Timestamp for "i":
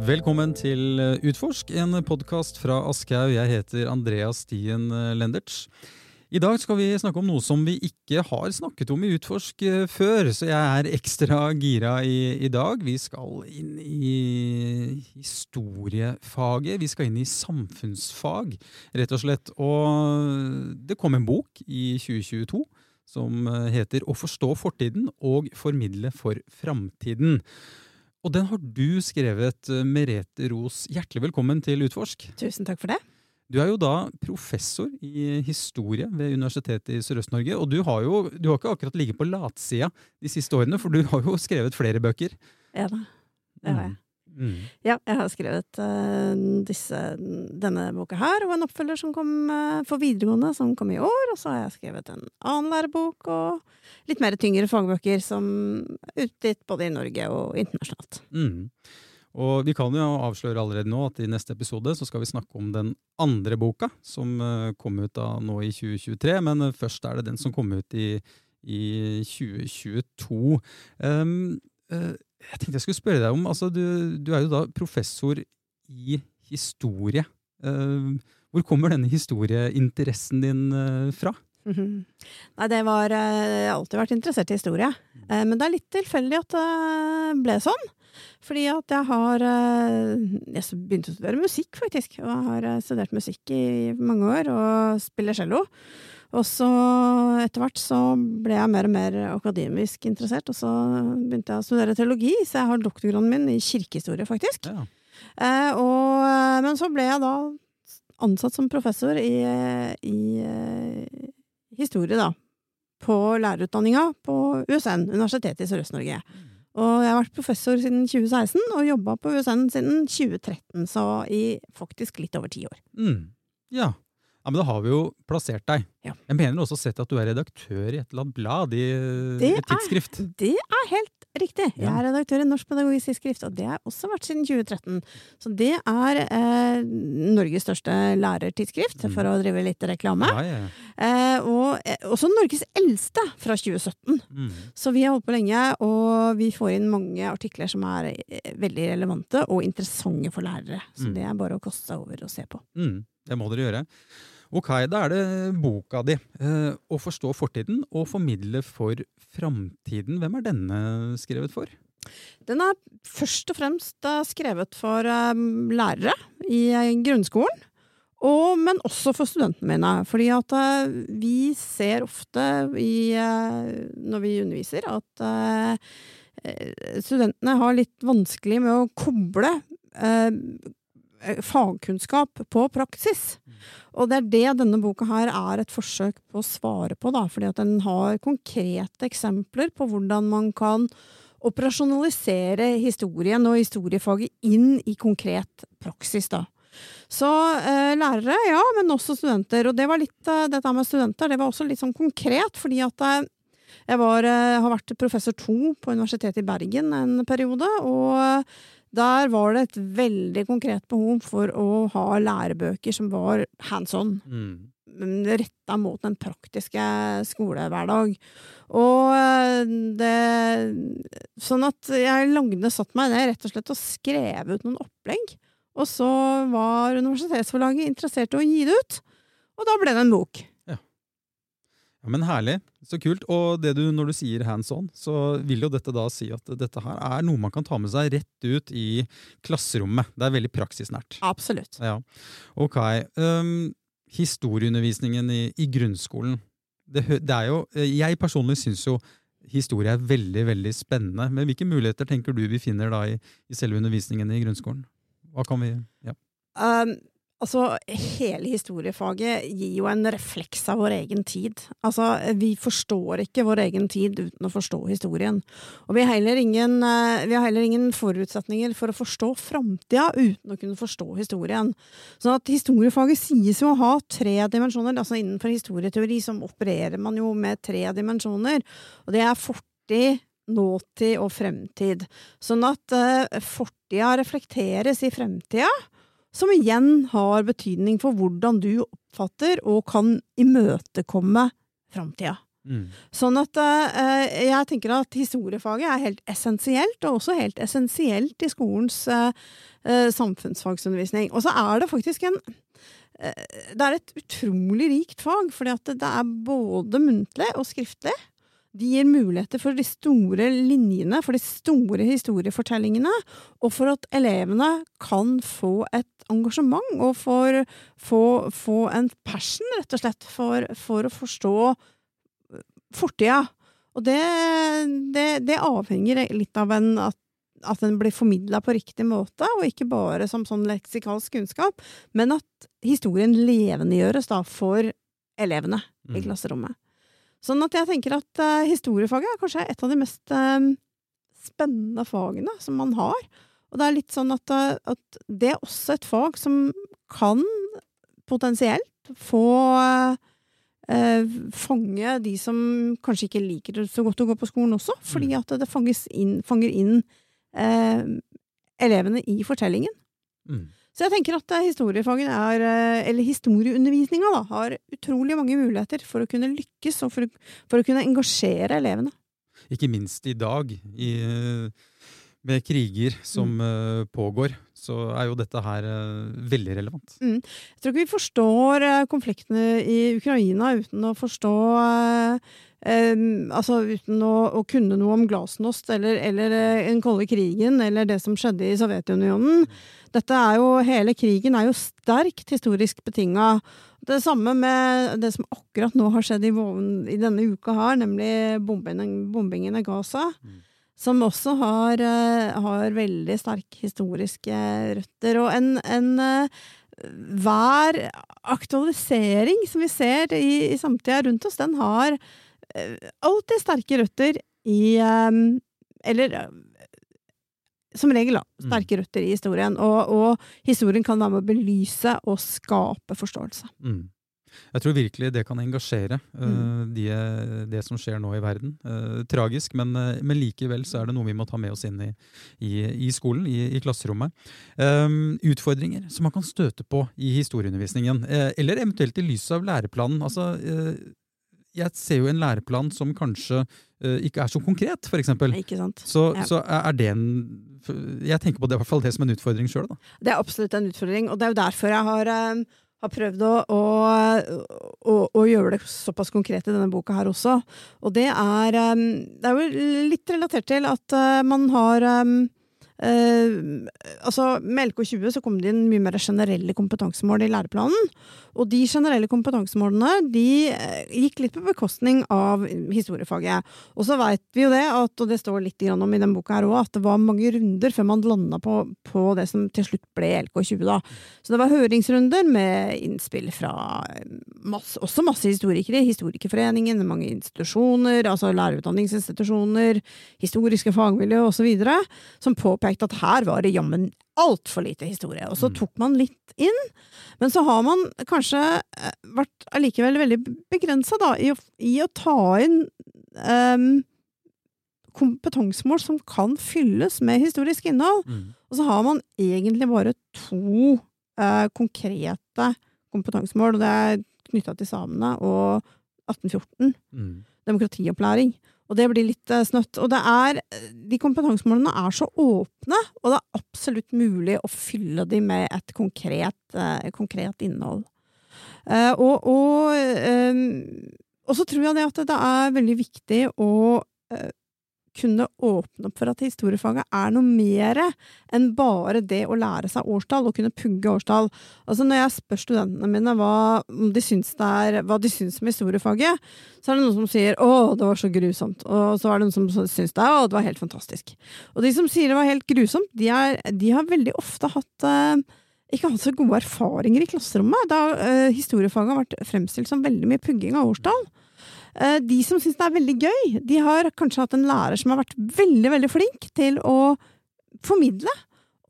6.32-6.40, 9.04-9.10, 12.00-12.38, 12.40-12.48, 13.76-14.14, 17.20-17.26, 21.66-21.98, 35.02-35.40, 36.98-37.00, 50.94-51.00, 56.88-56.94, 61.22-61.28, 65.66-65.70, 67.98-68.14, 68.64-68.82, 75.40-76.18, 84.50-84.54, 93.50-93.92, 103.50-103.58, 109.16-109.32, 110.06-110.20, 115.64-115.70, 121.32-121.58, 127.92-128.00, 128.74-128.86, 132.42-132.46, 166.50-166.64, 172.76-173.14, 194.84-194.96, 206.42-206.46, 228.34-228.40, 238.72-239.04, 245.30-245.42, 245.60-245.68, 253.08-253.14, 253.48-253.56, 254.32-254.40, 285.06-285.10, 298.44-298.50, 336.10-336.20, 359.30-359.36, 370.26-370.34, 370.72-371.10, 379.84-380.00, 388.70-388.78, 396.48-396.50, 397.12-397.20, 410.36-410.72, 410.74-410.78, 414.68-414.82, 419.24-419.32, 428.36-428.40, 432.00-432.10, 432.60-432.72, 433.08-433.10, 433.46-433.68, 433.76-433.80, 437.18-437.34, 439.18-439.22, 448.76-448.78, 456.68-456.74, 467.46-467.50, 476.12-476.20, 501.38-501.50, 501.78-502.00, 557.24-557.28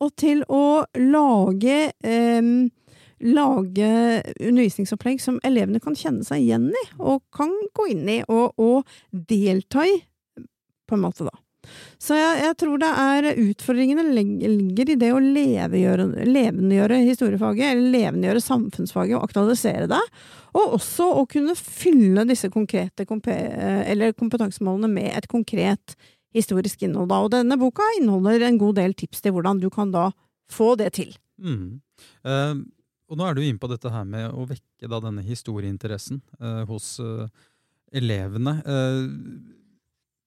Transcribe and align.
og 0.00 0.14
til 0.16 0.42
å 0.48 0.82
lage 0.96 1.78
eh, 1.92 2.52
lage 3.20 3.88
undervisningsopplegg 4.40 5.20
som 5.20 5.40
elevene 5.44 5.80
kan 5.82 5.96
kjenne 5.98 6.24
seg 6.24 6.46
igjen 6.46 6.70
i, 6.72 6.84
og 6.98 7.20
kan 7.36 7.52
gå 7.76 7.90
inn 7.92 8.08
i 8.08 8.18
og, 8.24 8.56
og 8.56 8.88
delta 9.12 9.84
i, 9.88 9.98
på 10.88 10.96
en 10.96 11.04
måte, 11.04 11.28
da. 11.28 11.34
Så 12.00 12.16
jeg, 12.16 12.36
jeg 12.40 12.56
tror 12.60 12.80
det 12.80 12.90
er 13.02 13.26
utfordringene 13.42 14.04
ligger 14.14 14.92
i 14.92 14.98
det 15.00 15.10
å 15.12 15.20
levendegjøre 15.20 17.00
historiefaget, 17.04 17.74
eller 17.74 17.92
levendegjøre 17.96 18.42
samfunnsfaget 18.44 19.18
og 19.18 19.26
aktualisere 19.28 19.90
det. 19.90 20.00
Og 20.56 20.78
også 20.78 21.10
å 21.20 21.26
kunne 21.30 21.54
fylle 21.58 22.24
disse 22.28 22.50
konkrete 22.52 23.06
kompetansemålene 23.06 24.90
med 24.90 25.12
et 25.12 25.28
konkret 25.30 25.94
historisk 26.34 26.82
innhold. 26.86 27.12
Og 27.12 27.32
denne 27.34 27.58
boka 27.60 27.86
inneholder 27.98 28.48
en 28.48 28.60
god 28.60 28.80
del 28.80 28.96
tips 28.98 29.22
til 29.24 29.36
hvordan 29.36 29.62
du 29.62 29.68
kan 29.72 29.92
da 29.94 30.08
få 30.50 30.74
det 30.80 30.94
til. 30.98 31.14
Mm. 31.40 31.80
Uh, 32.26 32.64
og 33.10 33.18
nå 33.18 33.26
er 33.26 33.36
du 33.36 33.42
inne 33.42 33.60
på 33.60 33.70
dette 33.70 33.90
her 33.90 34.06
med 34.06 34.30
å 34.30 34.46
vekke 34.48 34.90
da 34.90 35.00
denne 35.02 35.22
historieinteressen 35.26 36.22
uh, 36.38 36.62
hos 36.70 36.94
uh, 37.02 37.26
elevene. 37.96 38.54
Eh, 38.64 39.00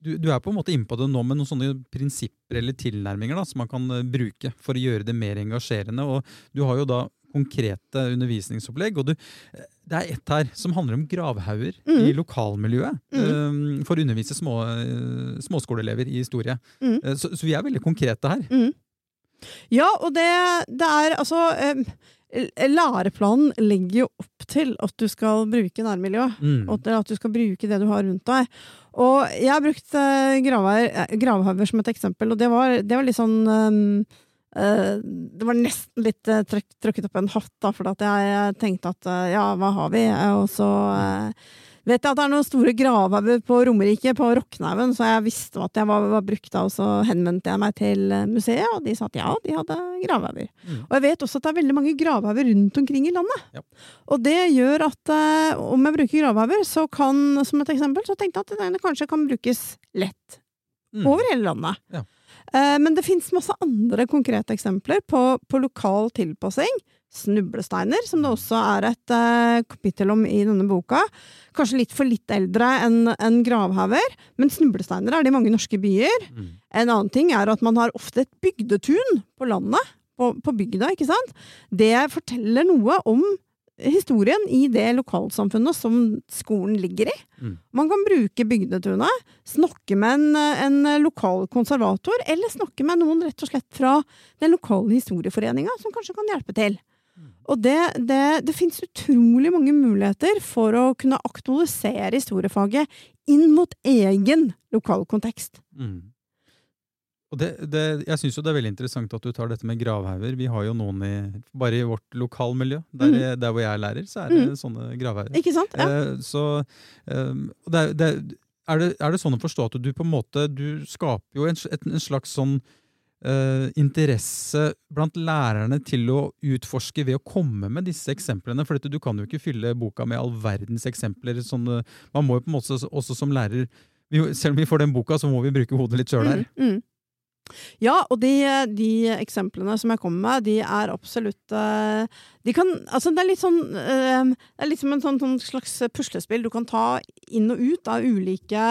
du, 0.04 0.14
du 0.22 0.30
er 0.34 0.40
på 0.44 0.52
en 0.52 0.58
måte 0.60 0.74
inne 0.76 0.88
på 0.90 0.98
det 1.00 1.08
nå 1.12 1.24
med 1.26 1.40
noen 1.40 1.50
sånne 1.50 1.72
prinsipper 1.94 2.60
eller 2.60 2.76
tilnærminger 2.78 3.40
da, 3.40 3.46
som 3.48 3.64
man 3.64 3.72
kan 3.72 3.90
eh, 3.96 4.04
bruke 4.06 4.52
for 4.62 4.78
å 4.78 4.84
gjøre 4.84 5.08
det 5.08 5.16
mer 5.18 5.40
engasjerende. 5.42 6.06
Og 6.06 6.36
du 6.56 6.64
har 6.68 6.82
jo 6.82 6.88
da 6.90 7.02
konkrete 7.34 8.04
undervisningsopplegg. 8.14 8.98
og 9.02 9.08
du, 9.10 9.14
eh, 9.58 9.66
Det 9.90 9.98
er 10.00 10.14
ett 10.14 10.30
her 10.30 10.50
som 10.54 10.72
handler 10.74 10.94
om 11.00 11.08
gravhauger 11.08 11.74
Mm. 11.88 12.04
i 12.08 12.14
lokalmiljøet. 12.14 13.00
Mm. 13.12 13.80
eh, 13.82 13.84
for 13.84 13.96
å 13.96 14.04
undervise 14.06 14.36
små, 14.38 14.54
uh, 14.64 15.40
småskoleelever 15.42 16.08
i 16.08 16.22
historie. 16.22 16.60
Mm. 16.82 17.00
Uh, 17.04 17.16
så, 17.16 17.34
så 17.36 17.44
vi 17.44 17.54
er 17.54 17.64
veldig 17.66 17.82
konkrete 17.84 18.30
her. 18.30 18.46
Mm. 18.50 18.72
Ja, 19.74 19.90
og 20.00 20.14
det, 20.16 20.30
det 20.72 20.88
er 20.88 21.18
altså 21.20 21.42
eh, 21.60 21.84
Læreplanen 22.70 23.52
legger 23.62 24.04
jo 24.04 24.08
opp 24.24 24.46
til 24.50 24.72
at 24.82 24.94
du 24.98 25.06
skal 25.12 25.46
bruke 25.52 25.84
nærmiljøet. 25.86 26.40
Mm. 26.42 26.70
Og 26.72 26.88
at 26.88 27.12
du 27.12 27.16
skal 27.16 27.34
bruke 27.34 27.68
det 27.70 27.80
du 27.82 27.86
har 27.92 28.04
rundt 28.08 28.26
deg. 28.26 28.48
Og 28.94 29.32
jeg 29.34 29.50
har 29.50 29.64
brukt 29.64 29.96
eh, 29.98 30.36
eh, 30.38 31.16
gravhauger 31.18 31.70
som 31.70 31.82
et 31.82 31.90
eksempel, 31.94 32.34
og 32.34 32.38
det 32.38 32.50
var, 32.52 32.78
det 32.86 32.98
var 32.98 33.08
litt 33.08 33.18
sånn 33.18 33.40
um, 33.50 33.80
uh, 34.54 34.94
Det 35.02 35.48
var 35.50 35.58
nesten 35.58 36.06
litt 36.06 36.30
uh, 36.30 36.44
trykket 36.46 37.08
opp 37.10 37.18
en 37.18 37.32
hatt, 37.34 37.54
da, 37.64 37.74
for 37.74 37.90
at 37.90 38.06
jeg 38.06 38.58
tenkte 38.62 38.94
at 38.94 39.10
ja, 39.34 39.48
hva 39.58 39.72
har 39.80 39.94
vi? 39.96 40.06
Og 40.38 40.46
så 40.52 40.70
eh, 40.94 41.50
vet 41.86 42.00
jeg 42.04 42.12
at 42.14 42.20
det 42.20 42.24
er 42.24 42.32
noen 42.32 42.46
store 42.48 42.74
gravhauger 42.80 43.42
på 43.48 43.58
Romerike, 43.68 44.14
på 44.16 44.30
Rocknaugen, 44.40 44.94
så 44.96 45.08
jeg 45.10 45.26
visste 45.26 45.64
at 45.64 45.80
jeg 45.82 45.90
var, 45.90 46.06
var 46.14 46.26
brukt 46.28 46.52
da, 46.54 46.64
og 46.68 46.72
så 46.74 46.88
henvendte 47.08 47.52
jeg 47.52 47.62
meg 47.64 47.76
til 47.80 48.06
eh, 48.16 48.28
museet, 48.30 48.68
og 48.76 48.86
de 48.86 48.96
sa 48.98 49.10
at 49.10 49.20
ja, 49.20 49.34
de 49.44 49.58
hadde 49.58 49.80
gravhauger. 50.06 50.48
Mm. 50.68 50.78
Og 50.86 50.96
jeg 50.98 51.06
vet 51.08 51.26
også 51.28 51.42
at 51.42 51.48
det 51.48 51.52
er 51.54 51.60
veldig 51.62 51.78
mange 51.80 51.96
gravhauger 52.00 52.50
rundt 52.52 52.80
omkring 52.84 53.10
i 53.10 53.16
landet. 53.16 53.44
Ja. 53.58 53.66
Og 54.16 54.24
det 54.24 54.38
gjør 54.54 54.88
at 54.88 55.14
eh, 55.18 55.66
om 55.74 55.90
jeg 55.90 55.98
bruker 56.00 56.24
gravhauger, 56.24 56.64
så 56.68 56.88
kan, 56.88 57.20
som 57.48 57.66
et 57.66 57.74
eksempel, 57.76 58.08
så 58.08 58.16
tenkte 58.20 58.42
jeg 58.44 58.54
at 58.54 58.64
den 58.64 58.80
kanskje 58.84 59.10
kan 59.12 59.28
brukes 59.30 59.66
lett 59.94 60.40
Mm. 60.94 61.08
over 61.10 61.26
hele 61.32 61.42
landet. 61.48 61.80
Ja. 61.90 62.04
Eh, 62.54 62.76
men 62.78 62.94
det 62.94 63.02
fins 63.02 63.32
masse 63.34 63.50
andre 63.66 64.06
konkrete 64.06 64.54
eksempler 64.54 65.00
på, 65.10 65.40
på 65.50 65.62
lokal 65.64 66.12
tilpassing. 66.14 66.70
Snublesteiner, 67.14 68.02
som 68.10 68.24
det 68.26 68.32
også 68.34 68.58
er 68.58 68.88
et 68.90 69.14
uh, 69.14 69.62
kapittel 69.70 70.10
om 70.10 70.24
i 70.26 70.40
denne 70.48 70.66
boka. 70.66 71.04
Kanskje 71.54 71.84
litt 71.84 71.94
for 71.94 72.10
litt 72.10 72.34
eldre 72.34 72.72
enn 72.88 73.12
en 73.14 73.42
gravhauger, 73.46 74.18
men 74.42 74.50
snublesteiner 74.54 75.14
er 75.14 75.26
det 75.26 75.30
i 75.30 75.36
mange 75.36 75.54
norske 75.54 75.78
byer. 75.82 76.30
Mm. 76.34 76.48
En 76.82 76.90
annen 76.90 77.12
ting 77.14 77.30
er 77.38 77.52
at 77.54 77.62
man 77.66 77.78
har 77.78 77.94
ofte 77.94 78.26
et 78.26 78.32
bygdetun 78.42 79.22
på 79.38 79.50
landet, 79.50 79.94
på, 80.18 80.32
på 80.42 80.54
bygda, 80.58 80.90
ikke 80.94 81.10
sant? 81.10 81.34
Det 81.70 81.94
forteller 82.14 82.66
noe 82.70 82.98
om 83.10 83.22
historien 83.82 84.48
i 84.50 84.68
det 84.72 84.86
lokalsamfunnet 84.98 85.76
som 85.76 86.00
skolen 86.32 86.78
ligger 86.82 87.10
i. 87.10 87.16
Mm. 87.42 87.58
Man 87.74 87.90
kan 87.90 88.06
bruke 88.08 88.46
bygdetunet, 88.46 89.28
snakke 89.50 89.98
med 90.00 90.14
en, 90.14 90.36
en 90.38 91.04
lokal 91.04 91.48
konservator, 91.52 92.26
eller 92.30 92.54
snakke 92.54 92.86
med 92.86 93.02
noen 93.02 93.24
rett 93.26 93.46
og 93.46 93.50
slett 93.50 93.70
fra 93.74 93.96
den 94.42 94.54
lokale 94.54 94.94
historieforeninga, 94.98 95.74
som 95.82 95.94
kanskje 95.96 96.18
kan 96.18 96.34
hjelpe 96.34 96.58
til. 96.58 96.78
Og 97.46 97.60
det, 97.62 97.78
det, 98.10 98.22
det 98.48 98.56
finnes 98.58 98.80
utrolig 98.82 99.52
mange 99.54 99.74
muligheter 99.76 100.40
for 100.42 100.74
å 100.74 100.86
kunne 100.98 101.20
aktualisere 101.28 102.16
historiefaget 102.16 102.90
inn 103.30 103.52
mot 103.54 103.74
egen 103.86 104.50
lokal 104.74 105.06
kontekst. 105.06 105.60
Mm. 105.78 106.00
Og 107.34 107.40
det, 107.42 107.48
det, 107.74 107.84
jeg 108.06 108.20
syns 108.22 108.36
det 108.38 108.50
er 108.52 108.58
veldig 108.60 108.72
interessant 108.76 109.14
at 109.18 109.24
du 109.26 109.32
tar 109.34 109.50
dette 109.50 109.66
med 109.66 109.80
gravhauger. 109.82 110.36
Vi 110.38 110.46
har 110.54 110.68
jo 110.68 110.74
noen 110.78 111.00
i, 111.08 111.14
bare 111.58 111.80
i 111.82 111.86
vårt 111.90 112.06
lokalmiljø. 112.14 112.84
Der, 112.94 113.10
Mm. 113.10 113.40
der 113.42 113.52
hvor 113.56 113.62
jeg 113.64 113.74
er 113.74 113.82
lærer, 113.82 114.06
så 114.10 114.26
er 114.26 114.30
det 114.30 114.44
Mm. 114.50 114.56
sånne 114.62 114.98
gravhauger. 115.02 115.38
Ikke 115.40 115.54
sant? 115.56 115.74
Ja. 115.74 115.88
Eh, 115.90 116.18
så 116.22 116.44
eh, 117.08 117.34
det, 117.74 117.84
det, 117.98 118.10
er, 118.70 118.78
det, 118.84 118.90
er 119.02 119.12
det 119.12 119.20
sånn 119.22 119.34
å 119.38 119.42
forstå 119.42 119.66
at 119.66 119.82
du 119.82 119.90
på 119.94 120.06
en 120.06 120.12
måte 120.14 120.46
Du 120.54 120.86
skaper 120.86 121.34
jo 121.42 121.46
en, 121.50 121.58
en 121.74 122.00
slags 122.00 122.30
sånn 122.38 122.60
eh, 123.24 123.72
interesse 123.80 124.70
blant 124.94 125.18
lærerne 125.18 125.80
til 125.86 126.10
å 126.14 126.20
utforske 126.44 127.06
ved 127.08 127.20
å 127.20 127.24
komme 127.24 127.70
med 127.72 127.88
disse 127.90 128.12
eksemplene. 128.14 128.66
For 128.68 128.78
du 128.78 129.00
kan 129.04 129.18
jo 129.18 129.28
ikke 129.28 129.42
fylle 129.42 129.74
boka 129.80 130.08
med 130.10 130.20
all 130.20 130.34
verdens 130.44 130.88
eksempler. 130.90 131.42
Sånn, 131.46 131.68
eh, 131.80 132.00
man 132.14 132.28
må 132.28 132.40
jo 132.40 132.46
på 132.46 132.52
en 132.52 132.58
måte 132.60 132.80
også, 132.92 133.18
som 133.18 133.34
lærer 133.34 133.68
Selv 134.14 134.54
om 134.54 134.60
vi 134.60 134.66
får 134.70 134.84
den 134.84 134.92
boka, 134.94 135.18
så 135.18 135.26
må 135.26 135.40
vi 135.42 135.50
bruke 135.50 135.74
hodet 135.74 135.98
litt 135.98 136.12
sjøl 136.12 136.28
her. 136.28 136.44
Mm, 136.54 136.76
mm. 136.76 136.82
Ja, 137.82 137.96
og 138.12 138.20
de, 138.22 138.30
de 138.72 139.10
eksemplene 139.18 139.74
som 139.80 139.90
jeg 139.90 140.00
kommer 140.04 140.22
med, 140.22 140.46
de 140.46 140.60
er 140.62 140.94
absolutt 140.94 141.52
eh, 141.52 142.06
De 142.46 142.54
kan 142.56 142.70
Altså, 142.88 143.12
det 143.12 143.24
er 143.24 143.30
litt 143.32 143.42
sånn 143.42 143.60
eh, 143.74 144.32
Det 144.32 144.64
er 144.64 144.70
litt 144.70 144.84
som 144.84 144.94
en 144.96 145.04
sånn, 145.04 145.20
sånn 145.20 145.36
slags 145.44 145.76
puslespill 145.96 146.46
du 146.46 146.52
kan 146.54 146.68
ta 146.70 147.02
inn 147.28 147.52
og 147.52 147.60
ut 147.60 147.92
av 147.92 148.06
ulike 148.06 148.68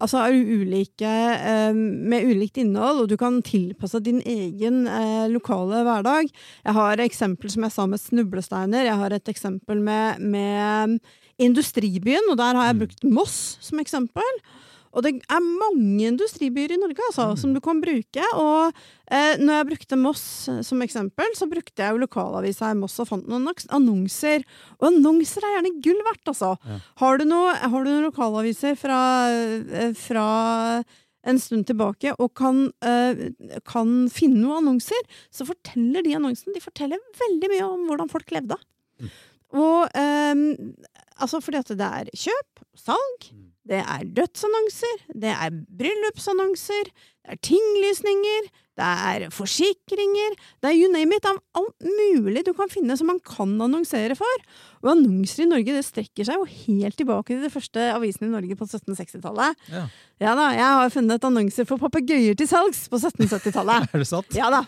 Altså 0.00 0.20
er 0.20 0.34
ulike 0.36 1.08
eh, 1.08 1.72
Med 1.74 2.26
ulikt 2.28 2.58
innhold, 2.60 3.00
og 3.04 3.08
du 3.08 3.16
kan 3.16 3.38
tilpasse 3.46 4.00
din 4.04 4.20
egen 4.28 4.86
eh, 4.86 5.26
lokale 5.32 5.80
hverdag. 5.86 6.28
Jeg 6.66 6.76
har 6.76 7.00
eksempel 7.00 7.50
som 7.52 7.64
jeg 7.64 7.72
sa 7.72 7.86
med 7.86 8.02
snublesteiner. 8.02 8.84
Jeg 8.84 9.00
har 9.00 9.16
et 9.16 9.32
eksempel 9.32 9.80
med, 9.80 10.20
med 10.20 10.98
industribyen, 11.38 12.28
og 12.30 12.36
der 12.40 12.54
har 12.56 12.70
jeg 12.70 12.76
Mm. 12.76 12.80
brukt 12.84 13.04
Moss 13.04 13.58
som 13.60 13.80
eksempel. 13.80 14.36
Og 14.96 15.04
det 15.04 15.10
er 15.28 15.44
mange 15.44 16.06
industribyer 16.08 16.72
i 16.72 16.78
Norge 16.80 17.02
altså, 17.10 17.26
Mm. 17.34 17.38
som 17.42 17.52
du 17.54 17.60
kan 17.60 17.80
bruke. 17.84 18.24
Og 18.40 18.72
eh, 19.12 19.36
når 19.36 19.52
jeg 19.60 19.68
brukte 19.68 19.98
Moss 20.00 20.22
eh, 20.48 20.62
som 20.64 20.80
eksempel, 20.80 21.28
så 21.36 21.44
brukte 21.50 21.84
jeg 21.84 21.92
jo 21.92 22.00
lokalavisa 22.00 22.70
i 22.72 22.78
Moss 22.80 22.96
og 23.04 23.10
fant 23.10 23.28
noen 23.28 23.44
annonser. 23.76 24.44
Og 24.80 24.88
annonser 24.88 25.44
er 25.44 25.58
gjerne 25.58 25.74
gull 25.84 26.00
verdt, 26.08 26.30
altså. 26.32 26.54
Ja. 26.64 26.78
Har, 27.02 27.18
du 27.20 27.26
noe, 27.28 27.52
har 27.60 27.84
du 27.84 27.90
noen 27.92 28.06
lokalaviser 28.08 28.74
fra, 28.80 29.00
eh, 29.68 29.92
fra 29.92 30.26
en 31.26 31.40
stund 31.42 31.66
tilbake 31.66 32.12
og 32.22 32.32
kan, 32.38 32.70
eh, 32.86 33.28
kan 33.66 34.08
finne 34.08 34.40
noen 34.40 34.62
annonser, 34.62 35.02
så 35.34 35.44
forteller 35.44 36.04
de 36.06 36.14
annonsene 36.16 36.54
de 36.54 36.62
forteller 36.62 37.02
veldig 37.20 37.50
mye 37.52 37.66
om 37.66 37.86
hvordan 37.90 38.08
folk 38.12 38.30
levde. 38.32 38.56
Mm. 39.02 39.10
Og 39.60 39.90
eh, 39.92 40.34
altså 41.20 41.42
fordi 41.42 41.58
at 41.60 41.74
det 41.76 41.90
er 42.00 42.10
kjøp, 42.14 42.64
salg, 42.78 43.28
Mm. 43.32 43.45
Det 43.66 43.82
er 43.82 44.04
dødsannonser, 44.16 44.94
det 45.14 45.32
er 45.34 45.50
bryllupsannonser, 45.78 46.86
det 46.86 47.34
er 47.34 47.42
tinglysninger, 47.42 48.48
det 48.76 48.84
er 48.86 49.26
forsikringer, 49.32 50.34
det 50.62 50.68
er 50.70 50.76
you 50.76 50.90
name 50.92 51.16
it, 51.16 51.24
av 51.28 51.38
alt 51.56 51.86
mulig 51.86 52.42
du 52.46 52.52
kan 52.56 52.68
finne 52.72 52.96
som 52.98 53.08
man 53.08 53.20
kan 53.24 53.54
annonsere 53.64 54.16
for. 54.18 54.42
Og 54.84 54.90
annonser 54.92 55.46
i 55.46 55.48
Norge 55.48 55.72
det 55.72 55.82
strekker 55.86 56.26
seg 56.28 56.36
jo 56.36 56.44
helt 56.46 56.96
tilbake 57.00 57.32
til 57.32 57.40
de 57.46 57.50
første 57.50 57.86
avisene 57.94 58.28
i 58.28 58.34
Norge 58.34 58.58
på 58.60 58.66
1760-tallet. 58.68 59.56
Ja. 59.72 59.86
Ja 60.22 60.32
da, 60.38 60.44
jeg 60.56 60.64
har 60.64 60.92
funnet 60.94 61.24
annonser 61.28 61.66
for 61.68 61.80
papegøyer 61.80 62.36
til 62.38 62.48
salgs 62.48 62.84
på 62.92 63.00
1770-tallet. 63.00 63.88
Er 63.96 64.04
det 64.04 64.08
sant? 64.08 64.36
Ja 64.36 64.50
da. 64.52 64.62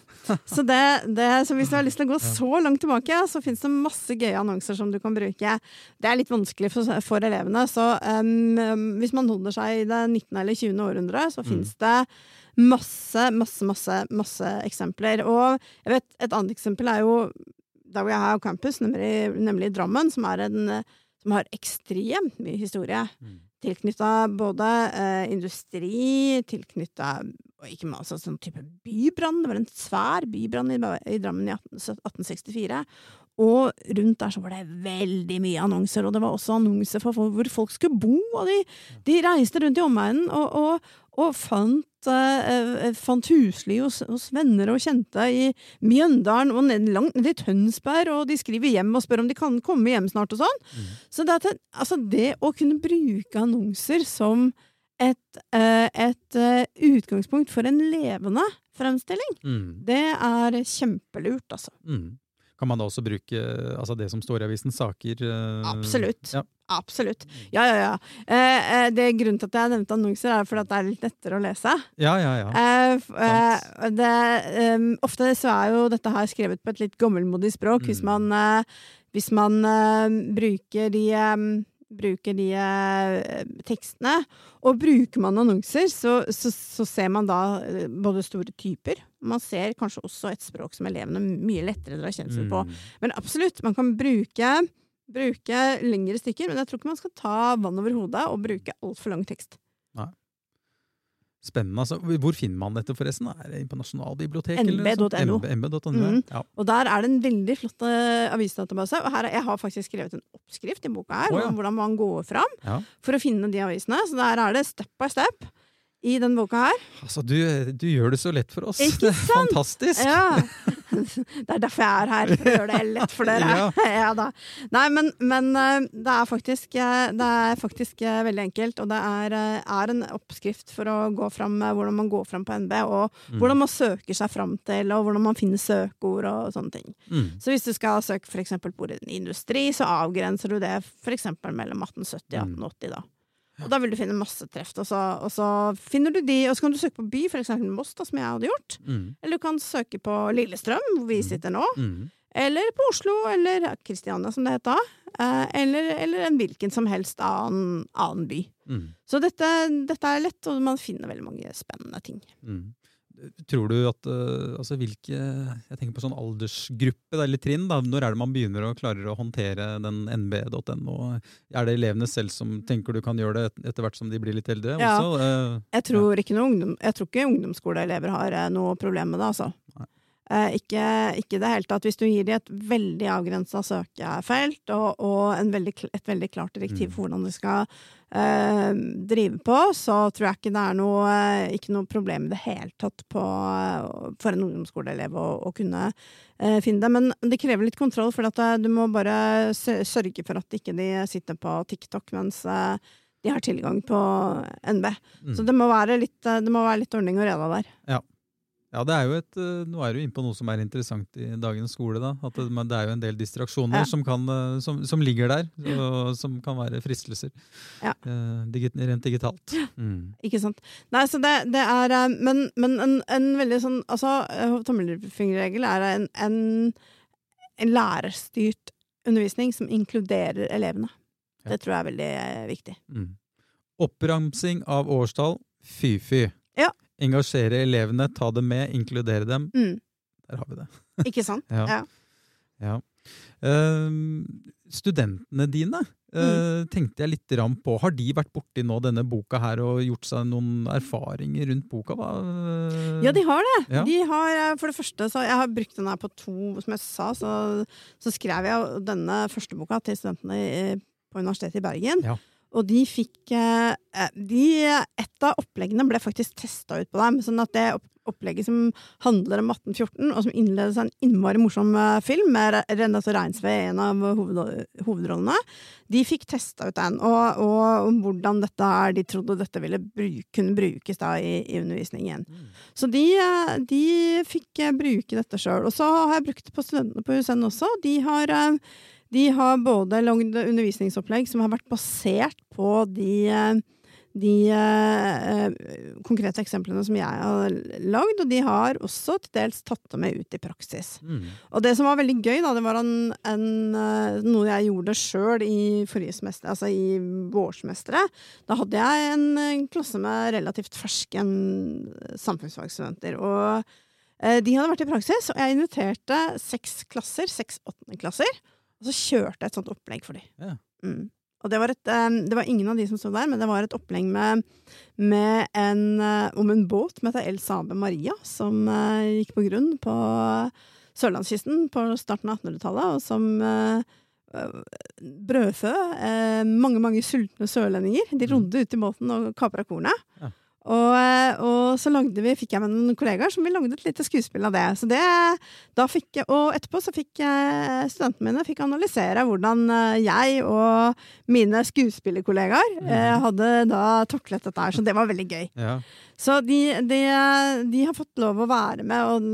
Så, 0.48 0.64
det, 0.66 0.80
det, 1.16 1.28
så 1.48 1.56
hvis 1.56 1.70
du 1.70 1.76
har 1.78 1.86
lyst 1.86 2.00
til 2.00 2.08
å 2.08 2.12
gå 2.14 2.18
så 2.40 2.62
langt 2.64 2.80
tilbake, 2.84 3.20
så 3.30 3.40
finnes 3.44 3.62
det 3.64 3.70
masse 3.72 4.16
gøye 4.18 4.40
annonser 4.40 4.76
som 4.80 4.90
du 4.92 4.98
kan 5.04 5.16
bruke. 5.16 5.54
Det 6.00 6.10
er 6.10 6.18
litt 6.20 6.32
vanskelig 6.32 6.72
for, 6.74 6.90
for 7.04 7.24
elevene, 7.28 7.64
så 7.70 7.92
um, 8.24 8.98
hvis 9.00 9.14
man 9.16 9.28
holder 9.30 9.56
seg 9.60 9.84
i 9.84 9.86
det 9.88 10.02
19. 10.10 10.42
eller 10.42 10.58
20. 10.64 10.84
århundre, 10.88 11.28
så 11.36 11.44
Mm. 11.48 11.62
det 11.80 11.94
masse, 12.58 13.28
masse, 13.34 13.64
masse, 13.66 13.98
masse 14.10 14.52
eksempler. 14.66 15.24
Og 15.26 15.58
jeg 15.84 15.94
vet, 15.94 16.06
et 16.18 16.34
annet 16.34 16.54
eksempel 16.56 16.90
er 16.90 17.04
jo 17.06 17.18
der 17.88 18.04
hvor 18.04 18.12
jeg 18.12 18.20
har 18.20 18.40
campus, 18.44 18.80
nemlig, 18.84 19.12
nemlig 19.40 19.72
Drammen, 19.72 20.10
som, 20.12 20.26
en, 20.28 20.72
som 21.22 21.36
har 21.38 21.48
ekstremt 21.56 22.40
mye 22.42 22.58
historie 22.60 23.06
Mm. 23.18 23.38
tilknytta 23.64 24.28
både 24.38 24.66
eh, 24.94 25.32
industri, 25.32 26.42
tilknytta 26.46 27.22
ikke 27.66 27.88
altså, 27.90 28.18
sånn 28.20 28.38
type 28.38 28.62
bybrann. 28.86 29.40
Det 29.42 29.50
var 29.50 29.58
en 29.58 29.70
svær 29.72 30.26
bybrann 30.30 30.70
i, 30.70 30.78
i 31.10 31.18
Drammen 31.18 31.48
i 31.48 31.54
18, 31.56 31.80
1864. 32.04 32.84
Og 33.38 33.70
rundt 33.70 34.18
der 34.18 34.32
så 34.34 34.40
var 34.42 34.56
det 34.56 34.64
veldig 34.84 35.36
mye 35.44 35.66
annonser, 35.66 36.06
og 36.06 36.14
det 36.14 36.22
var 36.24 36.34
også 36.34 36.56
annonser 36.56 37.02
for 37.02 37.14
hvor 37.14 37.50
folk 37.52 37.70
skulle 37.74 38.00
bo. 38.00 38.16
Og 38.34 38.48
de, 38.50 38.56
de 39.06 39.20
reiste 39.22 39.62
rundt 39.62 39.78
i 39.78 39.84
omegnen 39.84 40.26
og, 40.26 40.56
og, 40.58 40.90
og 41.18 41.34
fant, 41.38 42.10
eh, 42.10 42.88
fant 42.98 43.30
husly 43.30 43.78
hos, 43.84 44.00
hos 44.10 44.28
venner 44.34 44.72
og 44.72 44.82
kjente 44.82 45.28
i 45.30 45.48
Mjøndalen 45.86 46.54
og 46.54 46.66
ned, 46.66 46.90
langt 46.94 47.18
ned 47.18 47.30
i 47.30 47.36
Tønsberg, 47.38 48.10
og 48.16 48.28
de 48.30 48.38
skriver 48.40 48.74
hjem 48.74 48.94
og 48.98 49.06
spør 49.06 49.22
om 49.22 49.30
de 49.30 49.38
kan 49.38 49.62
komme 49.62 49.94
hjem 49.94 50.10
snart 50.10 50.34
og 50.34 50.42
sånn. 50.42 50.62
Mm. 50.74 50.92
Så 51.14 51.28
det, 51.28 51.40
altså 51.74 52.02
det 52.10 52.32
å 52.42 52.54
kunne 52.56 52.82
bruke 52.82 53.44
annonser 53.46 54.06
som 54.08 54.48
et, 54.98 55.42
eh, 55.54 55.86
et 55.94 56.38
eh, 56.38 56.64
utgangspunkt 56.90 57.52
for 57.54 57.66
en 57.70 57.78
levende 57.92 58.42
fremstilling. 58.78 59.36
Mm. 59.46 59.68
Det 59.86 60.06
er 60.14 60.58
kjempelurt, 60.66 61.46
altså. 61.54 61.70
Mm. 61.86 62.18
Kan 62.58 62.68
man 62.68 62.78
da 62.80 62.84
også 62.88 63.04
bruke 63.06 63.38
altså 63.78 63.94
det 63.96 64.10
som 64.10 64.20
står 64.24 64.42
i 64.42 64.48
avisen, 64.48 64.72
saker? 64.74 65.20
eh, 65.22 65.68
Absolutt. 65.70 66.32
Ja. 66.34 66.42
Absolutt. 66.68 67.22
Ja, 67.54 67.62
ja, 67.64 67.76
ja. 67.80 67.92
Eh, 68.26 68.72
eh, 68.76 68.88
det 68.92 69.06
Grunnen 69.16 69.38
til 69.40 69.48
at 69.48 69.54
jeg 69.56 69.70
nevnte 69.72 69.94
annonser, 69.96 70.34
er 70.34 70.44
fordi 70.44 70.60
at 70.66 70.68
det 70.68 70.76
er 70.76 70.88
litt 70.90 71.06
lettere 71.06 71.38
å 71.38 71.40
lese. 71.40 71.72
ja, 71.96 72.16
ja. 72.20 72.34
ja. 72.42 72.50
Eh, 72.52 73.06
eh, 73.24 73.88
det, 73.96 74.10
um, 74.76 74.90
ofte 75.06 75.30
så 75.38 75.48
er 75.54 75.72
jo 75.72 75.86
dette 75.88 76.12
her 76.12 76.26
skrevet 76.28 76.60
på 76.60 76.74
et 76.74 76.80
litt 76.84 76.98
gammelmodig 77.00 77.54
språk. 77.54 77.86
Hvis 77.88 78.02
Mm. 78.02 78.10
man, 78.10 78.32
eh, 78.32 78.64
hvis 79.16 79.30
man 79.32 79.64
eh, 79.64 80.08
bruker 80.36 80.90
de 80.92 81.06
em, 81.16 81.64
Bruker 81.88 82.34
de 82.36 82.48
eh, 82.52 83.44
tekstene. 83.68 84.14
Og 84.68 84.80
bruker 84.80 85.22
man 85.24 85.40
annonser, 85.40 85.86
så, 85.92 86.20
så, 86.34 86.52
så 86.52 86.84
ser 86.88 87.08
man 87.14 87.28
da 87.28 87.40
eh, 87.64 87.86
både 87.88 88.24
store 88.26 88.52
typer. 88.52 89.00
Man 89.24 89.40
ser 89.42 89.76
kanskje 89.78 90.04
også 90.04 90.32
et 90.32 90.44
språk 90.44 90.76
som 90.76 90.90
elevene 90.90 91.22
mye 91.22 91.64
lettere 91.70 92.00
drar 92.00 92.14
kjensel 92.14 92.48
på. 92.50 92.64
Mm. 92.66 92.74
Men 93.04 93.16
absolutt, 93.18 93.62
man 93.66 93.76
kan 93.78 93.94
bruke, 93.98 94.52
bruke 95.08 95.64
lengre 95.84 96.20
stykker, 96.20 96.50
men 96.50 96.60
jeg 96.60 96.70
tror 96.70 96.82
ikke 96.82 96.92
man 96.92 97.00
skal 97.00 97.16
ta 97.16 97.38
vann 97.56 97.80
over 97.80 97.96
hodet 98.02 98.28
og 98.28 98.44
bruke 98.44 98.76
altfor 98.84 99.14
lang 99.16 99.24
tekst. 99.28 99.56
Spennende. 101.44 101.78
altså. 101.84 101.98
Hvor 102.02 102.34
finner 102.34 102.58
man 102.58 102.74
dette, 102.74 102.94
forresten? 102.98 103.28
Er 103.30 103.48
det 103.52 103.68
på 103.70 103.76
Nasjonalbiblioteket? 103.78 104.66
MB.no. 104.66 105.38
NB.no, 105.38 105.92
Mhm. 105.92 106.22
ja. 106.30 106.42
Og 106.56 106.66
der 106.66 106.88
er 106.90 107.00
det 107.02 107.10
en 107.10 107.20
veldig 107.22 107.56
flott 107.58 107.82
eh, 107.86 108.32
avisdatabase. 108.34 108.98
Og 109.04 109.10
her, 109.14 109.24
er- 109.28 109.36
jeg 109.38 109.44
har 109.44 109.56
faktisk 109.56 109.90
skrevet 109.90 110.14
en 110.14 110.22
oppskrift 110.34 110.84
i 110.84 110.88
boka 110.88 111.14
her, 111.14 111.32
oh, 111.32 111.38
ja. 111.40 111.46
om 111.46 111.54
hvordan 111.54 111.74
man 111.74 111.96
går 111.96 112.24
fram 112.26 112.52
Ja. 112.64 112.80
for 113.02 113.12
å 113.12 113.20
finne 113.22 113.50
de 113.52 113.58
avisene. 113.58 113.96
Så 114.10 114.16
der 114.16 114.36
er 114.48 114.52
det 114.52 114.66
step 114.66 114.90
by 114.98 115.06
step 115.08 115.46
i 116.06 116.18
den 116.22 116.36
boka 116.38 116.60
her. 116.68 116.82
Altså, 117.02 117.22
du, 117.26 117.34
du 117.74 117.86
gjør 117.90 118.12
det 118.14 118.20
så 118.22 118.30
lett 118.32 118.52
for 118.54 118.68
oss. 118.70 118.78
Ikke 118.84 119.08
er 119.12 119.16
Fantastisk! 119.32 120.02
Ja. 120.04 120.38
Det 120.88 121.52
er 121.52 121.58
derfor 121.60 121.82
jeg 121.84 122.02
er 122.06 122.10
her, 122.10 122.30
for 122.32 122.48
å 122.48 122.52
gjøre 122.54 122.76
det 122.78 122.92
lett 122.96 123.12
for 123.12 123.28
dere. 123.28 123.48
Ja. 123.58 123.64
Ja, 123.98 124.12
da. 124.16 124.28
Nei, 124.72 124.84
men, 124.94 125.10
men 125.20 125.50
eh, 125.58 125.88
det 125.92 126.14
er 126.14 126.28
faktisk, 126.30 126.78
eh, 126.80 127.10
det 127.18 127.26
er 127.42 127.60
faktisk 127.60 128.02
eh, 128.06 128.20
veldig 128.24 128.44
enkelt, 128.46 128.80
og 128.82 128.88
det 128.92 128.98
er, 129.04 129.36
er 129.60 129.92
en 129.92 130.00
oppskrift 130.16 130.72
for 130.74 130.88
å 130.88 130.96
gå 131.18 131.28
fram 131.34 131.58
hvordan 131.60 131.98
man 131.98 132.08
går 132.12 132.24
fram 132.30 132.46
på 132.48 132.56
NB, 132.64 132.74
og 132.88 132.96
Mm. 133.28 133.38
hvordan 133.42 133.58
man 133.60 133.68
søker 133.68 134.16
seg 134.16 134.30
fram 134.32 134.54
til, 134.66 134.90
og 134.94 135.04
hvordan 135.04 135.22
man 135.26 135.36
finner 135.36 135.60
søkeord 135.60 136.26
og 136.30 136.52
sånne 136.54 136.72
ting. 136.72 136.94
Mm. 137.12 137.26
Så 137.42 137.52
hvis 137.52 137.66
du 137.66 137.72
skal 137.76 138.00
søke 138.04 138.30
eksempel 138.40 138.72
på 138.76 138.88
industri, 139.04 139.66
så 139.76 139.84
avgrenser 140.04 140.54
du 140.54 140.58
det 140.62 140.72
eksempel 141.12 141.52
mellom 141.56 141.82
1870 141.84 142.38
og 142.40 142.48
Mm. 142.48 142.56
1880 142.64 142.94
da. 142.94 143.02
Og 143.64 143.70
da 143.72 143.78
vil 143.82 143.90
du 143.90 143.96
finne 143.98 144.14
masse 144.14 144.46
treff, 144.52 144.70
og 144.78 144.86
så, 144.86 144.98
og 145.24 145.30
så 145.34 145.46
finner 145.76 146.12
du 146.14 146.20
de, 146.22 146.36
og 146.48 146.54
så 146.56 146.60
kan 146.66 146.74
du 146.74 146.78
søke 146.78 146.94
på 147.00 147.08
by, 147.10 147.24
eksempel 147.40 147.70
Moss, 147.74 147.94
da, 147.98 148.04
som 148.06 148.18
jeg 148.20 148.26
hadde 148.28 148.46
gjort. 148.50 148.76
Mm. 148.86 149.16
Eller 149.22 149.36
du 149.40 149.42
kan 149.42 149.58
søke 149.58 149.98
på 149.98 150.14
Lillestrøm, 150.36 150.86
hvor 150.96 151.06
vi 151.10 151.18
Mm. 151.22 151.28
sitter 151.28 151.50
nå. 151.50 151.64
Mm. 151.76 152.10
Eller 152.38 152.70
på 152.76 152.86
Oslo, 152.92 153.14
eller 153.32 153.74
Kristiania, 153.84 154.30
som 154.30 154.44
det 154.44 154.52
het 154.52 154.62
da. 154.68 154.76
Eh, 155.18 155.46
eller, 155.62 155.90
eller 156.04 156.26
en 156.28 156.36
hvilken 156.38 156.70
som 156.70 156.86
helst 156.86 157.18
annen, 157.20 157.86
annen 157.94 158.28
by. 158.28 158.44
Mm. 158.68 158.84
Så 159.08 159.18
dette, 159.20 159.48
dette 159.88 160.04
er 160.06 160.20
lett, 160.20 160.46
og 160.46 160.60
man 160.62 160.76
finner 160.78 161.08
veldig 161.08 161.24
mange 161.24 161.50
spennende 161.56 162.00
ting. 162.04 162.20
Mm. 162.46 162.74
Tror 163.50 163.68
du 163.72 163.76
at 163.88 164.06
eh, 164.06 164.54
altså 164.60 164.76
hvilke 164.78 165.16
Jeg 165.18 165.78
tenker 165.80 165.94
på 165.96 166.02
sånn 166.04 166.14
aldersgruppe, 166.14 167.18
eller 167.24 167.40
trinn. 167.42 167.66
da, 167.70 167.80
Når 167.82 168.04
er 168.06 168.14
det 168.14 168.20
man 168.20 168.32
begynner 168.34 168.66
å 168.68 168.74
klare 168.78 169.04
å 169.10 169.16
håndtere 169.18 169.66
den 169.82 170.04
nb.no? 170.14 170.96
Er 171.54 171.66
det 171.68 171.74
elevene 171.78 172.06
selv 172.10 172.30
som 172.34 172.58
tenker 172.68 172.94
du 172.94 173.02
kan 173.04 173.18
gjøre 173.18 173.48
det 173.48 173.68
etter 173.72 173.82
hvert 173.86 173.98
som 173.98 174.10
de 174.12 174.20
blir 174.22 174.36
litt 174.38 174.48
eldre? 174.52 174.78
Ja. 174.78 174.96
Også? 175.00 175.20
Eh, 175.24 175.58
Jeg 175.78 175.88
tror, 175.90 176.22
ikke 176.22 176.36
noen 176.38 176.52
ungdom, 176.52 176.76
jeg 176.82 176.94
tror 176.98 177.10
ikke 177.10 177.26
ungdomsskoleelever 177.28 178.14
har 178.14 178.38
eh, 178.44 178.48
noe 178.54 178.76
problem 178.78 179.14
med 179.14 179.20
det, 179.22 179.32
altså. 179.32 179.50
Nei. 179.78 179.88
Eh, 180.30 180.58
ikke, 180.58 180.86
ikke 181.22 181.38
det 181.40 181.48
hele 181.54 181.64
tatt. 181.64 181.86
Hvis 181.88 181.96
du 181.96 182.04
gir 182.04 182.26
dem 182.28 182.36
et 182.36 182.50
veldig 182.68 183.06
avgrensa 183.14 183.62
søkefelt 183.64 184.72
og, 184.76 184.98
og 185.00 185.22
en 185.38 185.52
veldig, 185.54 185.72
et 185.88 186.10
veldig 186.10 186.28
klart 186.34 186.52
direktiv 186.58 186.90
Mm. 186.90 186.92
for 186.92 187.06
hvordan 187.06 187.24
de 187.24 187.32
skal 187.32 187.66
eh, 188.12 188.72
drive 189.08 189.38
på, 189.44 189.56
så 189.76 189.96
tror 190.12 190.26
jeg 190.28 190.36
ikke 190.38 190.52
det 190.52 190.64
er 190.68 190.76
noe, 190.76 191.06
eh, 191.08 191.54
ikke 191.56 191.72
noe 191.72 191.88
problem 191.88 192.26
i 192.28 192.32
det 192.34 192.42
hele 192.44 192.70
tatt 192.80 193.04
på, 193.08 193.24
for 194.20 194.32
en 194.36 194.44
ungdomsskoleelev 194.46 195.16
å, 195.16 195.26
å 195.48 195.52
kunne 195.56 195.86
eh, 196.38 196.58
finne 196.64 196.84
det. 196.84 196.92
Men 196.92 197.10
det 197.24 197.40
krever 197.40 197.64
litt 197.68 197.80
kontroll, 197.80 198.12
for 198.12 198.28
eh, 198.28 198.56
du 198.60 198.68
må 198.72 198.88
bare 198.92 199.16
sørge 199.56 200.24
for 200.28 200.40
at 200.40 200.58
ikke 200.60 200.76
de 200.76 200.90
sitter 201.08 201.40
på 201.40 201.56
TikTok 201.72 202.12
mens 202.16 202.44
eh, 202.44 202.76
de 203.24 203.32
har 203.32 203.40
tilgang 203.42 203.80
på 203.82 203.98
NB. 204.76 204.84
mm. 205.24 205.34
Så 205.34 205.42
det 205.42 205.56
må 205.56 205.66
være 205.72 205.96
litt, 206.04 206.20
det 206.22 206.52
må 206.52 206.62
være 206.68 206.84
litt 206.84 206.94
ordning 206.94 207.16
og 207.18 207.26
reda 207.26 207.48
der. 207.56 207.72
Ja, 207.96 207.98
det 208.84 208.92
er 208.92 209.04
jo 209.08 209.14
et, 209.16 209.36
eh, 209.40 209.64
Nå 209.64 209.80
er 209.80 209.94
du 209.96 209.98
inne 210.02 210.12
på 210.12 210.20
noe 210.20 210.36
som 210.36 210.48
er 210.52 210.60
interessant 210.60 211.16
i 211.16 211.30
dagens 211.40 211.72
skole. 211.72 211.96
da, 212.02 212.10
at 212.22 212.34
Det, 212.36 212.44
det 212.68 212.76
er 212.76 212.86
jo 212.86 212.92
en 212.92 213.00
del 213.00 213.16
distraksjoner 213.16 213.78
Ja. 213.80 213.84
som, 213.88 214.02
kan, 214.04 214.26
eh, 214.28 214.58
som, 214.60 214.82
som 214.84 215.00
ligger 215.00 215.28
der, 215.32 215.48
og 215.78 216.14
som 216.20 216.34
kan 216.44 216.58
være 216.58 216.82
fristelser. 216.84 217.30
Ja. 217.82 217.94
Eh, 218.04 218.44
digit, 218.52 218.76
rent 218.76 219.02
digitalt. 219.02 219.54
Mm. 219.78 220.14
Ikke 220.22 220.40
sant? 220.42 220.60
Nei, 220.92 221.06
så 221.08 221.16
det, 221.22 221.32
det 221.52 221.62
er 221.64 221.90
eh, 221.96 222.08
Men, 222.20 222.50
men 222.60 222.78
en, 222.84 223.02
en 223.08 223.28
veldig 223.40 223.60
sånn 223.62 223.78
Altså, 223.88 224.10
tommelfingerregel 224.68 225.64
er 225.64 225.86
en, 225.94 226.08
en, 226.20 226.74
en 227.58 227.72
lærerstyrt 227.72 228.74
undervisning 229.08 229.54
som 229.56 229.68
inkluderer 229.72 230.50
elevene. 230.52 230.90
Ja. 231.46 231.54
Det 231.54 231.62
tror 231.62 231.72
jeg 231.72 231.80
er 231.80 231.88
veldig 231.88 232.48
viktig. 232.50 232.76
Mm. 232.92 233.08
Oppramsing 233.80 234.60
av 234.68 234.90
årstall, 234.92 235.38
fy-fy. 235.64 236.26
Ja. 236.58 236.68
Engasjere 237.00 237.62
elevene, 237.64 238.08
ta 238.14 238.30
dem 238.34 238.48
med, 238.50 238.72
inkludere 238.74 239.24
dem. 239.28 239.50
Mm. 239.54 239.76
Der 240.28 240.36
har 240.40 240.48
vi 240.50 240.56
det. 240.58 240.68
Ikke 241.12 241.24
sant? 241.24 241.44
Ja. 241.50 241.82
Ja. 242.60 242.80
Ehm, 243.46 244.26
studentene 244.70 245.46
dine 245.50 245.84
Mm. 246.08 246.16
eh, 246.24 246.64
tenkte 246.72 247.02
jeg 247.04 247.10
litt 247.10 247.32
rann 247.36 247.52
på. 247.60 247.74
Har 247.82 247.90
de 247.92 248.06
vært 248.16 248.30
borti 248.32 248.62
nå 248.64 248.78
denne 248.80 249.02
boka 249.04 249.36
her 249.42 249.60
og 249.60 249.82
gjort 249.84 250.06
seg 250.08 250.22
noen 250.30 250.64
erfaringer 250.72 251.50
rundt 251.50 251.66
boka? 251.68 251.92
Hva? 251.98 252.08
Ja, 253.04 253.12
de 253.12 253.20
har 253.28 253.44
det. 253.44 253.58
Ja. 253.76 253.82
De 253.84 253.98
har, 254.08 254.30
eh, 254.38 254.54
for 254.56 254.68
det 254.72 254.76
første, 254.78 255.04
så 255.12 255.20
Jeg 255.20 255.36
har 255.36 255.46
brukt 255.52 255.76
den 255.76 255.86
her 255.86 255.96
på 256.00 256.08
to, 256.16 256.56
som 256.64 256.72
jeg 256.72 256.80
sa, 256.80 257.10
så, 257.12 257.66
så 258.00 258.08
skrev 258.10 258.42
jeg 258.48 258.84
denne 258.88 259.28
første 259.28 259.54
boka 259.60 259.82
til 259.84 259.96
studentene 260.00 260.80
på 261.12 261.20
Universitetet 261.20 261.60
i 261.60 261.66
Bergen. 261.68 262.00
Ja. 262.02 262.16
Og 262.56 262.64
de 262.68 262.82
fikk 262.88 263.34
eh, 263.36 263.74
eh, 263.74 264.10
de, 264.16 264.46
Et 264.98 265.26
av 265.26 265.38
oppleggene 265.40 265.86
ble 265.88 266.00
faktisk 266.00 266.36
testa 266.38 266.80
ut 266.80 266.90
på 266.90 267.00
dem. 267.00 267.20
Sånn 267.24 267.42
at 267.42 267.52
det 267.56 267.68
opplegget 268.08 268.46
som 268.46 268.70
handler 269.04 269.42
om 269.42 269.50
1814, 269.52 270.12
og 270.14 270.22
som 270.24 270.32
innledes 270.32 270.78
av 270.78 270.86
en 270.86 270.92
innmari 271.04 271.40
morsom 271.42 271.74
eh, 271.76 271.98
film 272.04 272.32
med 272.32 272.54
Re- 272.54 272.76
Renate 272.78 273.14
Reinsve 273.14 273.52
i 273.52 273.66
en 273.68 273.82
av 273.84 274.00
hoved, 274.18 274.40
hovedrollene, 274.86 275.36
de 275.92 276.04
fikk 276.08 276.24
testa 276.32 276.70
ut 276.70 276.78
den. 276.78 276.98
Og, 277.04 277.42
og 277.44 277.88
om 277.88 278.00
hvordan 278.04 278.42
er, 278.48 278.96
de 278.96 279.04
trodde 279.08 279.38
dette 279.40 279.62
ville 279.62 279.80
bru, 279.80 280.08
kunne 280.34 280.56
brukes 280.56 281.00
da 281.00 281.14
i, 281.20 281.38
i 281.44 281.60
undervisningen. 281.60 282.24
Mm. 282.28 282.46
Så 282.72 282.90
de, 282.92 283.06
de 283.68 283.84
fikk 284.28 284.64
bruke 284.78 285.18
dette 285.18 285.40
sjøl. 285.40 285.68
Og 285.68 285.74
så 285.74 285.88
har 285.88 286.18
jeg 286.18 286.30
brukt 286.30 286.46
det 286.48 286.54
på 286.56 286.64
studentene 286.64 287.04
på 287.04 287.18
USN 287.18 287.44
også. 287.48 287.70
De 287.84 287.98
har, 288.04 288.32
de 289.14 289.28
har 289.36 289.64
både 289.64 290.02
lagd 290.04 290.36
undervisningsopplegg 290.36 291.28
som 291.30 291.44
har 291.44 291.52
vært 291.54 291.68
basert 291.70 292.38
på 292.54 292.82
de, 292.92 293.28
eh, 293.32 293.60
de 294.18 294.34
eh, 294.50 295.28
eh, 295.30 295.52
konkrete 296.06 296.42
eksemplene 296.42 296.82
som 296.86 296.96
jeg 296.96 297.06
har 297.06 297.54
lagd, 297.84 298.22
og 298.22 298.28
de 298.30 298.40
har 298.44 298.80
også 298.84 299.18
til 299.22 299.32
dels 299.38 299.62
tatt 299.66 299.82
det 299.92 300.00
med 300.00 300.18
ut 300.18 300.36
i 300.36 300.40
praksis. 300.42 300.96
Mm. 301.02 301.24
Og 301.52 301.64
det 301.64 301.74
som 301.78 301.88
var 301.88 301.98
veldig 302.00 302.18
gøy, 302.18 302.40
da, 302.44 302.52
det 302.56 302.64
var 302.66 302.80
en, 302.80 302.92
en, 303.32 303.46
eh, 303.78 304.20
noe 304.26 304.48
jeg 304.48 304.68
gjorde 304.68 304.96
sjøl 304.98 305.44
i 305.46 305.58
forrige 305.90 306.18
semester, 306.18 306.52
altså 306.52 306.70
i 306.72 306.98
vårsemesteret. 307.32 308.22
Da 308.48 308.58
hadde 308.58 308.82
jeg 308.82 309.12
en 309.14 309.26
en 309.38 309.66
klasse 309.70 310.00
med 310.02 310.34
relativt 310.36 310.76
ferske 310.76 311.20
samfunnsfagstudenter, 311.20 312.18
samfunnsfagsstudenter. 312.24 313.18
Og 313.20 313.64
eh, 314.22 314.40
de 314.44 314.54
hadde 314.56 314.70
vært 314.72 314.84
i 314.84 314.90
praksis, 314.92 315.32
og 315.32 315.40
jeg 315.40 315.56
inviterte 315.56 316.20
seks 316.42 316.82
klasser, 316.90 317.30
seks 317.30 317.60
åttendeklasser, 317.68 318.40
og 318.80 318.88
så 318.88 318.94
kjørte 318.94 319.40
jeg 319.42 319.50
et 319.52 319.58
sånt 319.58 319.70
opplegg 319.72 320.04
for 320.06 320.14
dem. 320.18 320.26
Ja. 320.38 320.56
Mm. 320.84 321.10
Og 321.44 321.50
det 321.52 321.58
var, 321.62 321.70
et, 321.70 321.86
eh, 321.86 322.08
det 322.26 322.34
var 322.34 322.48
ingen 322.50 322.66
av 322.68 322.76
de 322.76 322.86
som 322.90 322.98
sto 322.98 323.12
der, 323.14 323.28
men 323.30 323.38
det 323.38 323.46
var 323.46 323.62
et 323.62 323.74
opplegg 323.76 324.04
med, 324.10 324.42
med 324.98 325.46
en, 325.54 325.82
eh, 326.02 326.30
om 326.34 326.50
en 326.50 326.64
båt 326.66 326.98
som 326.98 327.06
heter 327.12 327.26
El 327.30 327.38
Sabe 327.38 327.76
Maria, 327.78 328.12
som 328.26 328.66
eh, 328.68 329.20
gikk 329.20 329.34
på 329.36 329.44
grunn 329.46 329.68
på 329.78 329.94
sørlandskysten 330.98 331.68
på 331.70 331.84
starten 332.00 332.32
av 332.32 332.40
1800-tallet, 332.42 332.96
og 332.96 333.02
som 333.02 333.84
brødfø 335.00 335.70
mange, 336.44 336.80
mange 336.82 337.00
sultne 337.06 337.46
sørlendinger. 337.48 338.10
De 338.10 338.26
Mm. 338.26 338.32
rodde 338.34 338.60
ut 338.60 338.74
i 338.74 338.80
båten 338.82 339.10
og 339.14 339.34
kapra 339.38 339.64
kornet. 339.64 339.94
Ja. 340.20 340.30
Og, 340.68 340.90
eh, 340.98 341.38
og 341.40 341.78
så 341.80 341.90
lagde 341.92 342.22
vi, 342.24 342.34
fikk 342.36 342.56
jeg 342.56 342.62
med 342.64 342.72
noen 342.72 342.96
kollegaer 342.98 343.32
som 343.32 343.46
vi 343.46 343.52
lagde 343.54 343.76
et 343.76 343.86
lite 343.86 344.04
skuespill 344.04 344.48
av 344.48 344.56
det. 344.56 344.64
Så 344.80 344.88
det 344.90 345.00
da 345.78 345.86
fikk, 345.88 346.20
og 346.26 346.56
etterpå 346.56 346.82
så 346.82 346.92
fikk 346.94 347.22
eh, 347.24 347.86
studentene 347.92 348.28
mine 348.28 348.44
fikk 348.46 348.64
analysere 348.66 349.24
hvordan 349.28 349.64
eh, 349.70 350.00
jeg 350.04 350.42
og 350.44 350.98
mine 351.30 351.62
skuespillerkollegaer 351.70 352.76
mm. 352.82 352.92
hadde 353.24 353.54
da 353.70 353.86
taklet 354.10 354.44
dette 354.44 354.66
her. 354.66 354.76
Så 354.76 354.84
det 354.84 354.96
var 354.98 355.08
veldig 355.08 355.28
gøy. 355.30 355.48
Ja. 355.56 355.78
Så 356.18 356.40
de, 356.42 356.56
de, 356.82 356.96
de 357.70 357.84
har 357.86 357.94
fått 357.94 358.18
lov 358.18 358.40
å 358.42 358.48
være 358.50 358.82
med 358.82 359.04
og, 359.06 359.26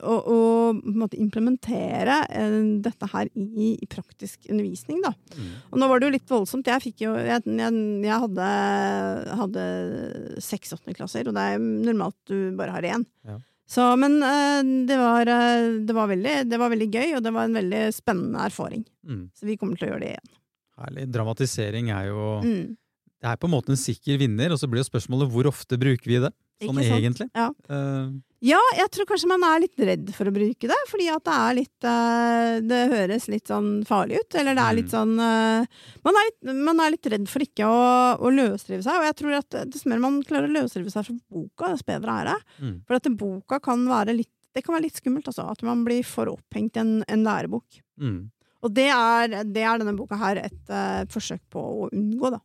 og, 0.00 0.30
og 0.32 0.78
på 0.80 0.92
en 0.94 1.02
måte 1.02 1.18
implementere 1.20 2.14
eh, 2.32 2.54
dette 2.80 3.10
her 3.12 3.28
i, 3.36 3.74
i 3.76 3.88
praktisk 3.92 4.48
undervisning, 4.48 5.02
da. 5.04 5.12
Mm. 5.36 5.50
Og 5.68 5.82
nå 5.82 5.90
var 5.90 6.00
det 6.00 6.08
jo 6.08 6.14
litt 6.16 6.32
voldsomt. 6.32 6.70
Jeg 6.72 6.84
fikk 6.86 7.04
jo 7.04 7.12
Jeg, 7.18 7.44
jeg, 7.44 7.84
jeg 8.06 8.22
hadde, 8.24 8.48
hadde 9.42 9.66
seks 10.40 10.72
åttendeklasser, 10.78 11.28
og 11.28 11.36
det 11.36 11.44
er 11.52 11.60
normalt 11.60 12.16
du 12.32 12.56
bare 12.56 12.78
har 12.78 12.88
én. 12.88 13.04
Ja. 13.28 13.36
Så, 13.68 13.84
men 14.00 14.16
eh, 14.24 14.62
det, 14.88 14.96
var, 14.96 15.28
eh, 15.28 15.68
det, 15.84 15.92
var 15.92 16.08
veldig, 16.08 16.36
det 16.48 16.56
var 16.64 16.72
veldig 16.72 16.88
gøy, 16.88 17.08
og 17.18 17.24
det 17.26 17.36
var 17.36 17.50
en 17.50 17.58
veldig 17.60 17.84
spennende 17.92 18.48
erfaring. 18.48 18.86
Mm. 19.04 19.26
Så 19.36 19.44
vi 19.44 19.58
kommer 19.60 19.76
til 19.76 19.90
å 19.90 19.92
gjøre 19.92 20.06
det 20.06 20.12
igjen. 20.14 20.36
Herlig. 20.78 21.08
Dramatisering 21.12 21.90
er 21.92 22.08
jo 22.14 22.28
Mm. 22.40 22.76
Det 23.18 23.26
er 23.32 23.38
på 23.40 23.48
en 23.48 23.54
måte 23.56 23.72
en 23.74 23.80
sikker 23.80 24.18
vinner, 24.20 24.52
og 24.54 24.60
så 24.60 24.68
blir 24.70 24.84
jo 24.84 24.90
spørsmålet 24.92 25.30
hvor 25.32 25.48
ofte 25.50 25.78
bruker 25.80 26.06
vi 26.06 26.20
det? 26.22 26.30
Sånn 26.58 26.78
egentlig. 26.82 27.28
Ja. 27.38 27.52
Uh, 27.70 28.16
Ja, 28.42 28.58
jeg 28.78 28.90
tror 28.94 29.06
kanskje 29.10 29.28
man 29.30 29.42
er 29.46 29.60
litt 29.64 29.78
redd 29.82 30.10
for 30.14 30.26
å 30.30 30.32
bruke 30.34 30.66
det, 30.70 30.78
fordi 30.90 31.06
at 31.10 31.24
det 31.26 31.34
er 31.34 31.54
litt 31.58 31.86
uh, 31.86 32.58
Det 32.62 32.80
høres 32.92 33.26
litt 33.30 33.50
sånn 33.50 33.68
farlig 33.86 34.20
ut, 34.22 34.36
eller 34.38 34.54
det 34.58 34.64
er 34.64 34.76
litt 34.78 34.90
Mm. 34.90 34.94
sånn 34.94 35.12
uh, 35.18 35.66
man, 36.06 36.18
er 36.18 36.26
litt, 36.28 36.50
man 36.70 36.82
er 36.82 36.94
litt 36.94 37.06
redd 37.14 37.28
for 37.30 37.42
ikke 37.46 37.66
å, 37.66 37.84
å 38.22 38.30
løsrive 38.34 38.82
seg, 38.86 38.98
og 38.98 39.06
jeg 39.06 39.16
tror 39.22 39.36
at 39.38 39.58
dess 39.70 39.86
mer 39.90 40.02
man 40.02 40.18
klarer 40.26 40.50
å 40.50 40.54
løsrive 40.54 40.90
seg 40.94 41.06
fra 41.06 41.14
boka, 41.30 41.70
dess 41.74 41.86
bedre 41.86 42.16
er 42.22 42.30
det. 42.32 42.38
mm. 42.62 42.74
For 42.86 42.98
at 42.98 43.10
boka 43.22 43.60
kan 43.62 43.86
være 43.90 44.14
litt 44.18 44.34
det 44.54 44.64
kan 44.66 44.74
være 44.74 44.86
litt 44.88 44.98
skummelt, 44.98 45.26
altså. 45.28 45.44
At 45.52 45.60
man 45.62 45.84
blir 45.86 46.02
for 46.08 46.30
opphengt 46.32 46.74
i 46.78 46.80
en, 46.82 46.94
en 47.06 47.22
lærebok. 47.22 47.78
Mm. 48.00 48.30
Og 48.66 48.72
det 48.74 48.88
er, 48.90 49.44
det 49.46 49.62
er 49.62 49.78
denne 49.78 49.94
boka 49.94 50.16
her 50.18 50.40
et 50.40 50.72
uh, 50.72 51.04
forsøk 51.12 51.42
på 51.52 51.62
å 51.62 51.88
unngå, 51.92 52.30
da. 52.34 52.40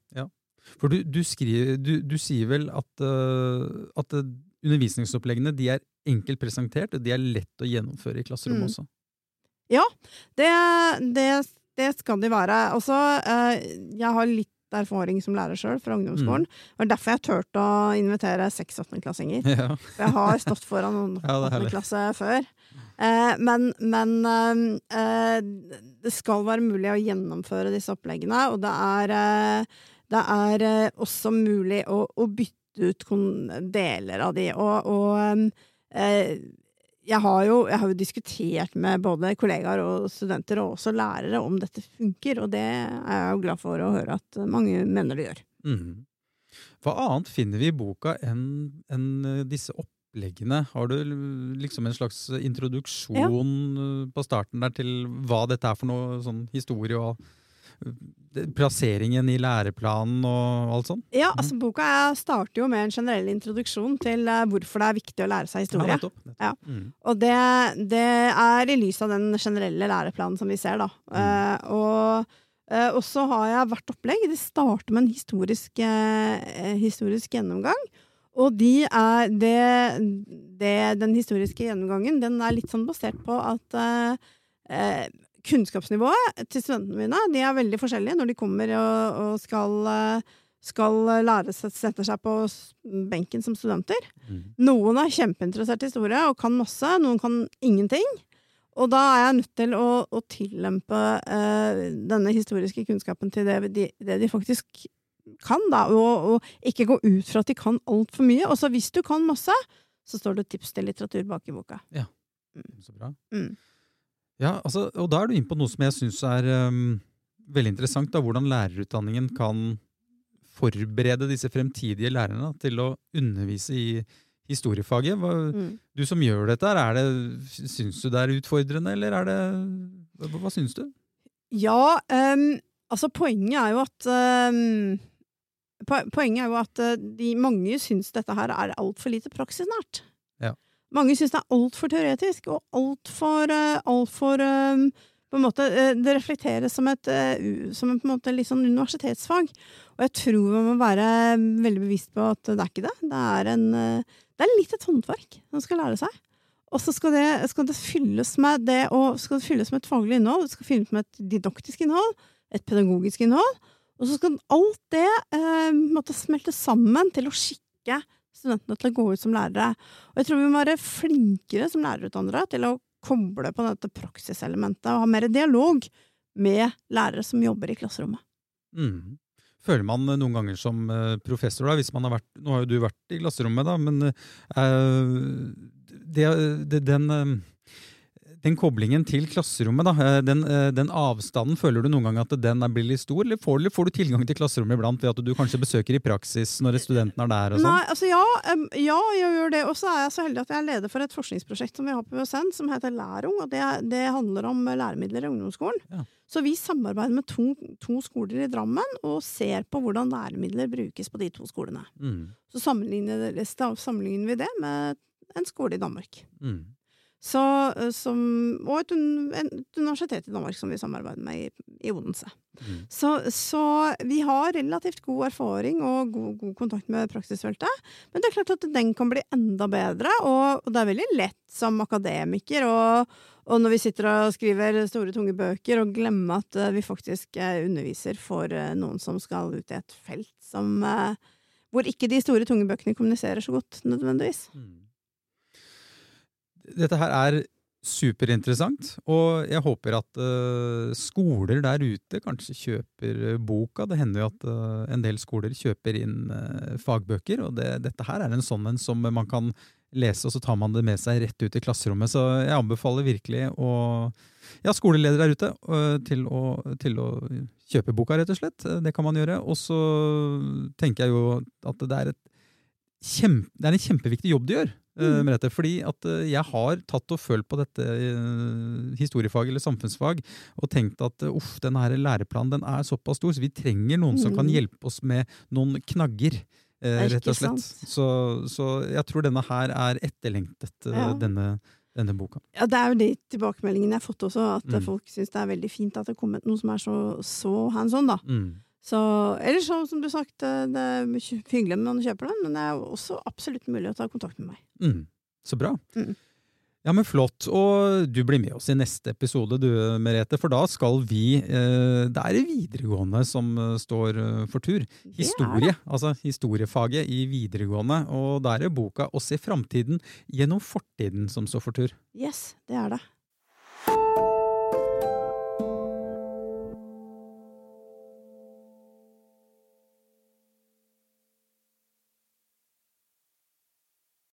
For 0.80 0.91
du, 0.91 1.02
du, 1.04 1.21
skriver, 1.28 1.78
du, 1.78 1.97
du 2.08 2.15
sier 2.21 2.47
vel 2.52 2.69
at, 2.71 2.89
uh, 3.04 3.65
at 3.99 4.15
eh, 4.15 4.30
undervisningsoppleggene 4.63 5.52
de 5.56 5.69
er 5.76 5.84
enkelt 6.08 6.39
presentert, 6.41 6.95
og 6.95 7.04
de 7.04 7.12
er 7.15 7.19
lett 7.21 7.63
å 7.63 7.67
gjennomføre 7.67 8.23
i 8.23 8.28
klasserommet 8.28 8.63
Mm. 8.63 8.71
også. 8.71 8.88
Det, 10.38 10.49
det, 11.15 11.28
det 11.80 11.91
skal 11.97 12.21
de 12.21 12.30
være. 12.32 12.58
Også, 12.78 12.93
uh, 12.95 13.54
jeg 13.97 14.15
har 14.17 14.30
litt 14.30 14.49
erfaring 14.73 15.19
som 15.21 15.36
lærer 15.38 15.58
sjøl 15.60 15.80
fra 15.82 15.97
ungdomsskolen. 15.97 16.47
Det 16.47 16.82
var 16.82 16.89
derfor 16.93 17.13
jeg 17.15 17.23
turte 17.28 17.62
å 17.62 17.93
invitere 17.97 18.49
seks-åttendeklassinger. 18.54 19.45
Ja. 19.54 19.67
For 19.78 20.06
jeg 20.06 20.15
har 20.17 20.41
stått 20.41 20.65
foran 20.65 21.17
Ja, 21.28 21.38
det 21.45 21.84
er 21.99 22.17
før. 22.17 22.47
Eh, 22.97 23.34
men 23.41 23.71
men 23.80 24.15
eh, 24.26 25.39
det 26.04 26.13
skal 26.13 26.45
være 26.47 26.65
mulig 26.65 26.91
å 26.93 26.99
gjennomføre 26.99 27.73
disse 27.73 27.93
oppleggene, 27.93 28.47
og 28.54 28.62
det 28.63 28.73
er, 28.73 29.13
eh, 29.17 29.84
det 30.13 30.23
er 30.36 30.65
eh, 30.67 30.89
også 31.02 31.32
mulig 31.34 31.84
å, 31.89 32.04
å 32.06 32.28
bytte 32.30 32.89
ut 32.89 33.06
deler 33.73 34.26
av 34.26 34.34
de. 34.38 34.49
Og, 34.58 34.89
og 34.89 35.47
eh, 35.93 36.39
jeg, 37.04 37.19
har 37.26 37.41
jo, 37.47 37.58
jeg 37.69 37.82
har 37.82 37.91
jo 37.91 37.99
diskutert 37.99 38.78
med 38.80 39.04
både 39.06 39.34
kollegaer 39.39 39.84
og 39.84 40.10
studenter, 40.12 40.62
og 40.63 40.78
også 40.78 40.93
lærere, 40.95 41.41
om 41.41 41.58
dette 41.62 41.84
funker, 41.86 42.43
og 42.43 42.54
det 42.54 42.63
er 42.63 43.19
jeg 43.19 43.36
jo 43.36 43.43
glad 43.47 43.62
for 43.62 43.84
å 43.84 43.93
høre 43.97 44.19
at 44.19 44.41
mange 44.49 44.86
mener 44.86 45.19
det 45.19 45.30
gjør. 45.30 45.43
Mm. 45.69 46.06
Hva 46.84 46.93
annet 47.08 47.30
finner 47.32 47.62
vi 47.62 47.71
i 47.71 47.76
boka 47.76 48.17
enn 48.21 48.45
enn, 48.93 49.10
eh, 49.26 49.43
disse 49.49 49.73
oppleggene? 49.73 50.63
Har 50.73 50.89
du 50.91 50.97
liksom 51.62 51.88
en 51.88 51.95
slags 51.95 52.28
introduksjon 52.38 53.21
ja. 53.21 54.10
på 54.13 54.26
starten 54.26 54.62
der 54.65 54.76
til 54.76 55.08
hva 55.26 55.45
dette 55.49 55.69
er 55.69 55.80
for 55.80 55.89
noe 55.89 56.19
sånn 56.26 56.45
historie 56.54 56.99
og 56.99 57.21
plasseringen 58.58 59.28
i 59.30 59.36
læreplanen 59.41 60.24
og 60.26 60.72
alt 60.78 60.89
sånt? 60.89 61.04
Ja, 61.13 61.32
altså 61.38 61.58
Boka 61.62 61.86
er- 61.86 62.15
starter 62.17 62.63
jo 62.63 62.67
med 62.72 62.88
en 62.88 62.93
generell 62.96 63.30
introduksjon 63.30 63.98
til 64.02 64.28
eh, 64.28 64.46
hvorfor 64.50 64.82
det 64.82 64.88
er 64.88 65.00
viktig 65.00 65.26
å 65.26 65.30
lære 65.30 65.52
seg 65.52 65.67
historie. 65.67 65.88
Ja, 65.88 65.98
nettopp. 66.00 66.15
nettopp. 66.26 66.39
Ja. 66.41 66.54
Mm. 66.65 66.88
Og 67.06 67.19
det, 67.22 67.36
det 67.93 68.08
er 68.32 68.74
i 68.74 68.80
lys 68.82 69.02
av 69.06 69.13
den 69.13 69.28
generelle 69.38 69.91
læreplanen 69.91 70.39
som 70.39 70.50
vi 70.50 70.58
ser, 70.58 70.82
da. 70.82 70.89
Eh, 71.13 71.67
og 71.74 72.26
uh, 72.74 72.89
og 72.96 73.04
så 73.06 73.28
har 73.30 73.46
jeg 73.52 73.69
hvert 73.74 73.93
opplegg. 73.93 74.26
Det 74.32 74.39
starter 74.39 74.96
med 74.96 75.04
en 75.04 75.13
historisk, 75.13 75.84
uh, 75.84 76.74
historisk 76.80 77.38
gjennomgang. 77.38 77.86
Og 78.34 78.56
de 78.58 78.86
er, 78.88 79.30
det, 79.30 79.58
det, 80.58 80.78
den 80.98 81.13
historiske 81.13 81.67
gjennomgangen 81.67 82.17
den 82.24 82.39
er 82.41 82.56
litt 82.56 82.72
sånn 82.72 82.88
basert 82.88 83.19
på 83.28 83.36
at 83.38 83.78
eh, 83.78 84.15
eh, 84.74 85.04
kunnskapsnivået 85.47 86.45
til 86.49 86.63
studentene 86.63 87.03
mine 87.03 87.19
de 87.34 87.43
er 87.43 87.58
veldig 87.58 87.79
forskjellige 87.82 88.17
når 88.19 88.32
de 88.32 88.38
kommer 88.39 88.73
og, 88.79 89.19
og 89.23 89.41
skal, 89.43 89.75
eh, 89.91 90.36
skal 90.63 90.99
lære 91.27 91.56
seg, 91.56 91.73
sette 91.75 92.06
seg 92.08 92.21
på 92.23 92.36
benken 93.12 93.43
som 93.43 93.56
studenter. 93.60 94.08
Mm. 94.29 94.43
Noen 94.69 95.01
er 95.01 95.12
kjempeinteressert 95.13 95.84
i 95.84 95.91
historie 95.91 96.21
og 96.29 96.38
kan 96.39 96.56
masse, 96.56 96.95
noen 97.03 97.19
kan 97.21 97.43
ingenting. 97.62 98.08
Og 98.79 98.89
da 98.89 98.99
er 99.12 99.21
jeg 99.27 99.38
nødt 99.41 99.53
til 99.60 99.75
å, 99.77 99.88
å 100.10 100.23
tillempe 100.32 101.01
eh, 101.29 101.84
denne 102.10 102.34
historiske 102.34 102.86
kunnskapen 102.88 103.29
til 103.34 103.45
det 103.45 103.60
de, 103.75 103.88
det 104.01 104.17
de 104.23 104.29
faktisk 104.32 104.88
kan, 105.43 105.62
da, 105.71 105.86
og, 105.93 106.34
og 106.34 106.67
ikke 106.67 106.88
gå 106.89 106.97
ut 107.03 107.29
fra 107.29 107.43
at 107.43 107.51
de 107.51 107.56
kan 107.58 107.77
altfor 107.89 108.25
mye. 108.27 108.47
Og 108.49 108.58
så 108.60 108.71
hvis 108.73 108.89
du 108.95 109.03
kan 109.06 109.23
masse, 109.27 109.53
så 110.03 110.19
står 110.19 110.39
det 110.39 110.49
tips 110.51 110.73
til 110.75 110.89
litteratur 110.89 111.27
bak 111.29 111.47
i 111.47 111.56
boka. 111.56 111.79
Ja, 111.95 112.08
Så 112.84 112.95
bra. 112.95 113.13
Mm. 113.34 113.53
Ja, 114.43 114.58
altså, 114.60 114.89
og 114.99 115.08
da 115.12 115.21
er 115.23 115.29
du 115.29 115.38
inne 115.38 115.47
på 115.47 115.58
noe 115.58 115.71
som 115.71 115.86
jeg 115.86 115.95
syns 115.95 116.19
er 116.27 116.49
um, 116.67 116.97
veldig 117.56 117.73
interessant. 117.75 118.12
Da, 118.12 118.21
hvordan 118.23 118.49
lærerutdanningen 118.51 119.32
kan 119.38 119.63
forberede 120.53 121.29
disse 121.32 121.49
fremtidige 121.51 122.12
lærerne 122.13 122.51
til 122.62 122.82
å 122.84 122.89
undervise 123.17 123.77
i 123.77 123.88
historiefaget. 124.51 125.17
Hva, 125.17 125.32
Mm. 125.53 125.79
Du 125.95 126.06
som 126.06 126.19
gjør 126.19 126.47
dette, 126.49 126.65
er 126.65 126.93
det, 126.97 127.06
syns 127.69 128.01
du 128.01 128.10
det 128.10 128.19
er 128.19 128.36
utfordrende, 128.36 128.91
eller 128.91 129.13
er 129.13 129.25
det 129.29 129.39
Hva, 130.19 130.39
hva 130.41 130.51
syns 130.51 130.73
du? 130.73 130.86
Ja, 131.53 131.99
um, 132.10 132.60
altså 132.89 133.10
poenget 133.13 133.60
er 133.62 133.73
jo 133.75 133.84
at 133.84 134.08
um, 134.49 134.99
Poenget 135.84 136.45
er 136.45 136.47
jo 136.47 136.56
at 136.56 136.79
eh, 136.79 136.99
de, 137.19 137.34
mange 137.36 137.75
syns 137.82 138.13
dette 138.15 138.32
her 138.38 138.53
er 138.56 138.71
altfor 138.79 139.12
lite 139.12 139.27
praksisnært. 139.34 139.99
Mange 140.93 141.15
syns 141.17 141.34
det 141.34 141.41
er 141.41 141.56
altfor 141.56 141.89
teoretisk 141.89 142.51
og 142.53 142.62
altfor 142.77 143.51
alt 143.53 144.13
for, 144.13 144.41
ehm, 144.41 144.91
på 145.34 145.39
en 145.39 145.45
måte, 145.47 145.65
eh, 145.65 145.93
Det 145.95 146.15
reflekteres 146.15 146.71
som 146.71 146.88
et, 146.88 147.08
eh, 147.08 147.73
som 147.73 147.89
en 147.89 147.99
måte, 147.99 148.34
litt 148.34 148.45
sånn 148.47 148.65
universitetsfag. 148.65 149.49
Og 149.97 149.99
jeg 149.99 150.13
tror 150.13 150.51
man 150.51 150.77
må 150.77 150.77
være 150.77 151.38
veldig 151.38 151.82
bevisst 151.82 152.13
på 152.13 152.21
at 152.21 152.43
det 152.43 152.60
er 152.60 152.69
ikke 152.69 152.86
det. 152.86 152.95
Det 153.01 153.12
er, 153.17 153.47
en, 153.47 153.73
eh, 153.73 154.03
det 154.38 154.45
er 154.45 154.58
litt 154.60 154.73
et 154.73 154.86
håndverk 154.86 155.41
man 155.51 155.62
skal 155.62 155.77
lære 155.79 155.97
seg. 155.97 156.10
Og 156.71 156.79
så 156.82 156.93
skal 156.93 157.12
det, 157.13 157.49
skal 157.49 157.65
det 157.65 157.75
fylles 157.77 158.38
med 158.38 158.65
det, 158.65 158.91
og 158.91 159.19
skal 159.19 159.39
det 159.39 159.45
fylles 159.45 159.71
med 159.71 159.84
et 159.84 159.89
faglig 159.89 160.17
innhold, 160.17 160.41
det 160.41 160.53
skal 160.56 160.65
fylles 160.65 160.91
med 160.91 161.06
et 161.06 161.29
didaktisk 161.29 161.82
innhold, 161.86 162.13
et 162.53 162.65
pedagogisk 162.65 163.21
innhold, 163.21 163.60
og 164.01 164.10
så 164.10 164.17
skal 164.17 164.39
alt 164.49 164.82
det 164.93 165.10
eh, 165.38 165.71
måtte 165.71 166.15
smelte 166.17 166.53
sammen 166.53 167.12
til 167.13 167.29
å 167.29 167.34
skikke 167.34 167.99
studentene 168.36 168.78
til 168.80 168.91
å 168.91 168.96
gå 168.98 169.06
ut 169.13 169.22
som 169.22 169.36
lærere. 169.36 169.74
Og 170.13 170.22
jeg 170.22 170.30
tror 170.30 170.41
vi 170.41 170.50
må 170.50 170.62
være 170.63 170.80
flinkere 170.82 171.69
som 171.72 171.86
lærerutdannere 171.86 172.46
til 172.52 172.67
å 172.67 172.78
koble 173.04 173.52
på 173.54 173.65
dette 173.67 173.91
praksiselementet 173.91 174.91
og 174.93 175.04
ha 175.04 175.10
mer 175.10 175.28
dialog 175.32 175.84
med 176.39 176.72
lærere 176.93 177.24
som 177.26 177.43
jobber 177.43 177.74
i 177.74 177.78
klasserommet. 177.78 178.22
Mm. 178.78 179.19
Føler 179.63 179.86
man 179.88 180.04
noen 180.08 180.36
ganger 180.36 180.58
som 180.60 180.89
eh, 180.91 181.15
professor, 181.24 181.69
da, 181.69 181.78
hvis 181.80 181.93
man 181.96 182.08
har 182.08 182.17
vært 182.17 182.41
Nå 182.43 182.52
har 182.52 182.63
jo 182.63 182.72
du 182.74 182.78
vært 182.84 183.15
i 183.15 183.19
klasserommet, 183.22 183.67
da, 183.67 183.78
men 183.80 184.10
uh, 184.10 185.54
det, 186.04 186.26
det, 186.67 186.82
den, 186.84 187.06
eh, 187.13 187.36
den 188.43 188.56
koblingen 188.60 189.06
til 189.08 189.25
klasserommet, 189.32 189.86
da, 189.88 189.93
eh, 190.03 190.21
den, 190.21 190.43
eh, 190.43 190.69
den 190.75 190.89
avstanden, 190.89 191.56
føler 191.56 191.84
du 191.84 191.89
noen 191.89 192.03
gang 192.10 192.17
at 192.19 192.34
den 192.41 192.62
er- 192.63 192.69
blir 192.69 192.84
litt 192.84 192.99
stor, 192.99 193.23
eller 193.23 193.38
får, 193.38 193.60
eller 193.60 193.69
får 193.71 193.86
du 193.86 193.91
tilgang 193.91 194.25
til 194.27 194.36
klasserommet 194.36 194.77
iblant 194.77 194.99
ved 195.01 195.10
at 195.10 195.23
du 195.23 195.34
kanskje 195.34 195.60
besøker 195.62 195.95
i 195.95 195.99
praksis 196.03 196.60
når 196.62 196.79
studenten 196.84 197.23
er 197.23 197.27
der 197.27 197.56
og 197.56 197.60
sånn? 197.62 197.69
Nei, 197.71 197.86
altså 197.88 198.10
ja, 198.10 198.23
ja, 198.75 198.99
jeg 199.15 199.32
gjør 199.38 199.51
det. 199.51 199.63
Og 199.69 199.75
så 199.79 199.88
er 199.88 200.01
jeg 200.03 200.12
så 200.12 200.25
heldig 200.27 200.41
at 200.41 200.49
jeg 200.49 200.58
er 200.60 200.67
leder 200.73 200.89
for 200.89 200.99
et 201.01 201.15
forskningsprosjekt 201.15 201.75
som 201.75 201.86
vi 201.86 201.91
har 201.95 202.03
på 202.03 202.19
USN, 202.19 202.51
som 202.51 202.67
heter 202.67 202.91
Lærung, 202.91 203.39
og 203.41 203.49
det, 203.49 203.89
det 203.89 204.12
handler 204.12 204.45
om 204.45 204.65
læremidler 204.65 205.23
i 205.23 205.32
ungdomsskolen. 205.32 205.79
Ja. 205.89 206.03
Så 206.27 206.41
vi 206.43 206.56
samarbeider 206.58 207.13
med 207.13 207.27
to, 207.27 207.53
to 207.79 208.01
skoler 208.01 208.43
i 208.43 208.47
Drammen 208.51 208.99
og 209.03 209.21
ser 209.23 209.63
på 209.69 209.79
hvordan 209.84 210.10
læremidler 210.10 210.67
brukes 210.71 211.08
på 211.10 211.19
de 211.19 211.29
to 211.29 211.45
skolene. 211.45 211.86
Mm. 212.01 212.32
Så 212.51 212.60
sammenligner, 212.60 213.32
sammenligner 213.77 214.27
vi 214.27 214.36
det 214.43 214.49
med 214.60 214.97
en 215.38 215.45
skole 215.45 215.75
i 215.75 215.82
Danmark. 215.82 216.23
Mm. 216.41 216.65
Så, 217.23 217.41
eh, 217.79 217.91
som, 217.95 218.17
og 218.67 218.81
et, 218.81 218.91
et 219.39 219.77
universitet 219.79 220.27
i 220.27 220.33
Danmark 220.33 220.57
som 220.57 220.71
vi 220.73 220.79
samarbeider 220.79 221.23
med 221.23 221.45
i, 221.45 221.67
i 221.88 221.93
Odense. 221.93 222.27
Mm. 222.59 222.81
Så, 222.91 223.13
så, 223.31 223.63
vi 224.03 224.19
har 224.27 224.51
relativt 224.53 224.99
god 225.05 225.29
erfaring 225.29 225.79
og 225.79 226.12
god, 226.12 226.33
god, 226.41 226.51
kontakt 226.59 226.91
med 226.91 227.13
praksisfeltet. 227.13 227.79
Men 228.12 228.19
det 228.19 228.29
er 228.29 228.36
klart 228.36 228.53
at 228.57 228.67
den 228.75 228.91
kan 228.97 229.13
bli 229.13 229.23
enda 229.33 229.69
bedre, 229.71 230.12
og, 230.27 230.65
og 230.65 230.67
det 230.67 230.83
er 230.83 230.91
veldig 230.91 231.07
lett 231.15 231.39
som 231.53 231.79
akademiker 231.86 232.67
og, 232.67 233.15
og 233.47 233.63
når 233.63 233.75
vi 233.77 233.81
sitter 233.86 234.09
og 234.12 234.36
skriver 234.36 234.83
store, 234.91 235.15
tunge 235.15 235.36
bøker, 235.38 235.79
og 235.79 235.95
glemme 235.95 236.41
at 236.43 236.59
uh, 236.59 236.69
vi 236.75 236.83
faktisk 236.83 237.39
uh, 237.39 237.63
underviser 237.63 238.19
for 238.19 238.51
noen 238.75 238.99
som 239.03 239.19
skal 239.21 239.55
ut 239.55 239.71
i 239.71 239.79
et 239.79 239.99
felt 240.03 240.31
som 240.43 240.75
Hvor 241.73 241.88
ikke 241.88 242.12
de 242.12 242.19
store, 242.21 242.45
tunge 242.45 242.67
bøkene 242.69 242.95
kommuniserer 242.95 243.41
så 243.41 243.55
godt, 243.55 243.79
nødvendigvis. 243.88 244.49
Mm. 244.53 244.83
Dette 246.63 246.99
her 246.99 247.13
er 247.17 247.43
superinteressant, 247.84 248.93
og 249.12 249.43
jeg 249.52 249.60
håper 249.65 249.97
at 249.97 250.19
uh, 250.19 250.93
skoler 250.95 251.60
der 251.65 251.84
ute 251.84 252.21
kanskje 252.23 252.56
kjøper 252.56 253.39
boka. 253.43 253.84
Det 253.89 253.97
hender 253.99 254.23
jo 254.23 254.28
at 254.30 254.45
uh, 254.47 254.84
en 254.93 255.04
del 255.04 255.19
skoler 255.19 255.52
kjøper 255.58 255.99
inn 255.99 256.32
uh, 256.32 256.78
fagbøker, 256.80 257.43
og 257.43 257.58
det, 257.60 257.67
dette 257.84 258.06
her 258.08 258.23
er 258.23 258.32
en 258.32 258.45
sånn 258.45 258.69
en 258.71 258.80
som 258.80 259.04
man 259.04 259.28
kan 259.28 259.52
lese, 259.93 260.26
og 260.26 260.34
så 260.34 260.39
tar 260.41 260.56
man 260.58 260.71
det 260.73 260.86
med 260.88 261.02
seg 261.02 261.19
rett 261.26 261.43
ut 261.43 261.58
i 261.60 261.63
klasserommet. 261.63 262.13
Så 262.13 262.23
jeg 262.45 262.56
anbefaler 262.56 263.06
virkelig 263.06 263.49
å, 263.60 263.73
ja, 264.63 264.73
skoleledere 264.73 265.28
der 265.28 265.36
ute 265.36 265.99
til 266.08 266.23
å, 266.26 266.43
til 266.82 266.97
å 267.04 267.10
kjøpe 267.69 267.93
boka, 267.93 268.17
rett 268.17 268.32
og 268.32 268.39
slett. 268.39 268.63
Det 268.63 268.93
kan 268.95 269.06
man 269.06 269.19
gjøre. 269.19 269.38
Og 269.43 269.60
så 269.60 269.78
tenker 270.82 271.06
jeg 271.06 271.13
jo 271.13 271.36
at 271.69 271.86
det 271.86 271.99
er, 271.99 272.13
kjempe, 273.06 273.52
det 273.54 273.69
er 273.69 273.78
en 273.78 273.86
kjempeviktig 273.86 274.34
jobb 274.34 274.49
de 274.49 274.58
gjør. 274.58 274.73
Eh, 274.93 275.10
mm. 275.10 275.25
Merete, 275.25 275.49
fordi 275.49 275.73
at 275.86 276.06
eh, 276.06 276.27
jeg 276.29 276.45
har 276.51 276.82
tatt 276.89 277.13
og 277.15 277.21
følt 277.21 277.47
på 277.49 277.58
dette 277.58 277.82
uh, 277.82 278.91
historiefag 278.99 279.49
eller 279.49 279.63
samfunnsfag 279.63 280.21
og 280.62 280.69
tenkt 280.69 281.01
at 281.01 281.25
uff, 281.32 281.56
denne 281.63 281.82
her 281.82 281.95
læreplanen 281.97 282.60
den 282.60 282.67
er 282.69 282.86
såpass 282.86 283.17
stor, 283.17 283.34
så 283.34 283.41
vi 283.41 283.49
trenger 283.49 283.97
noen 283.97 284.19
mm. 284.19 284.21
som 284.21 284.36
kan 284.36 284.45
mm. 284.45 284.53
hjelpe 284.53 284.89
oss 284.89 285.01
med 285.01 285.29
noen 285.53 285.79
knagger. 285.82 286.43
Rett 286.84 287.29
og 287.32 287.38
slett. 287.38 287.63
Så, 287.63 288.06
så, 288.51 288.65
jeg 288.91 289.06
tror 289.08 289.23
denne 289.23 289.41
her 289.47 289.71
er 289.71 290.01
etterlengtet, 290.03 290.73
ja. 290.91 291.06
denne, 291.15 291.53
denne, 291.95 292.15
boka. 292.17 292.41
Ja, 292.58 292.67
Det 292.67 292.75
er 292.75 292.91
jo 292.91 292.97
de 292.99 293.08
tilbakemeldingene 293.32 293.95
jeg 293.95 294.03
har 294.03 294.03
fått 294.03 294.25
også, 294.27 294.49
at 294.60 294.67
mm. 294.67 294.82
folk 294.84 295.08
syns 295.08 295.32
det 295.32 295.39
er 295.39 295.49
veldig 295.53 295.71
fint 295.71 295.97
at 295.97 296.10
det 296.10 296.17
er 296.17 296.19
kommet 296.19 296.45
noe 296.49 296.60
som 296.60 296.73
er 296.75 296.84
så, 296.84 296.97
så 297.23 297.53
hands 297.73 297.95
on. 297.97 298.12
da. 298.12 298.19
Så, 298.84 299.00
eller 299.39 299.63
så, 299.63 299.80
som 299.88 300.02
du 300.04 300.10
sagt, 300.12 300.36
det 300.43 300.82
er 300.82 301.08
hyggelig 301.08 301.78
når 301.80 301.88
man 301.88 302.04
kjøper 302.04 302.28
den, 302.28 302.41
men 302.43 302.58
det 302.58 302.65
er 302.67 302.82
også 302.84 303.22
absolutt 303.30 303.69
mulig 303.72 303.93
å 303.93 303.96
ta 303.96 304.10
kontakt 304.12 304.36
med 304.41 304.52
meg. 304.52 304.60
Mm. 304.84 305.06
Så 305.48 305.56
bra. 305.60 305.72
Mm. 305.96 306.12
Ja, 306.84 306.91
men 306.91 307.06
Flott. 307.08 307.48
Og 307.48 308.10
du 308.12 308.19
blir 308.28 308.41
med 308.43 308.58
oss 308.58 308.67
i 308.72 308.76
neste 308.76 309.13
episode, 309.13 309.56
du 309.62 309.69
Merete. 310.04 310.36
For 310.39 310.52
da 310.52 310.65
skal 310.67 311.00
vi 311.08 311.38
eh, 311.39 312.10
Det 312.12 312.26
er 312.28 312.39
videregående 312.43 313.24
som 313.28 313.54
eh, 313.56 313.78
står 313.80 314.19
eh, 314.19 314.43
for 314.52 314.63
tur. 314.63 314.84
Historie. 315.15 315.78
Altså 315.88 316.12
historiefaget 316.26 317.08
i 317.08 317.24
videregående. 317.32 318.04
Og 318.12 318.43
da 318.43 318.58
er 318.58 318.65
det 318.65 318.76
boka 318.76 319.08
'Å 319.08 319.24
se 319.24 319.39
framtiden 319.39 320.04
gjennom 320.28 320.60
fortiden' 320.60 321.32
som 321.32 321.48
står 321.48 321.63
for 321.63 321.80
tur. 321.80 321.96
Yes, 322.12 322.56
det 322.67 322.76
er 322.76 322.98
det. 322.98 324.33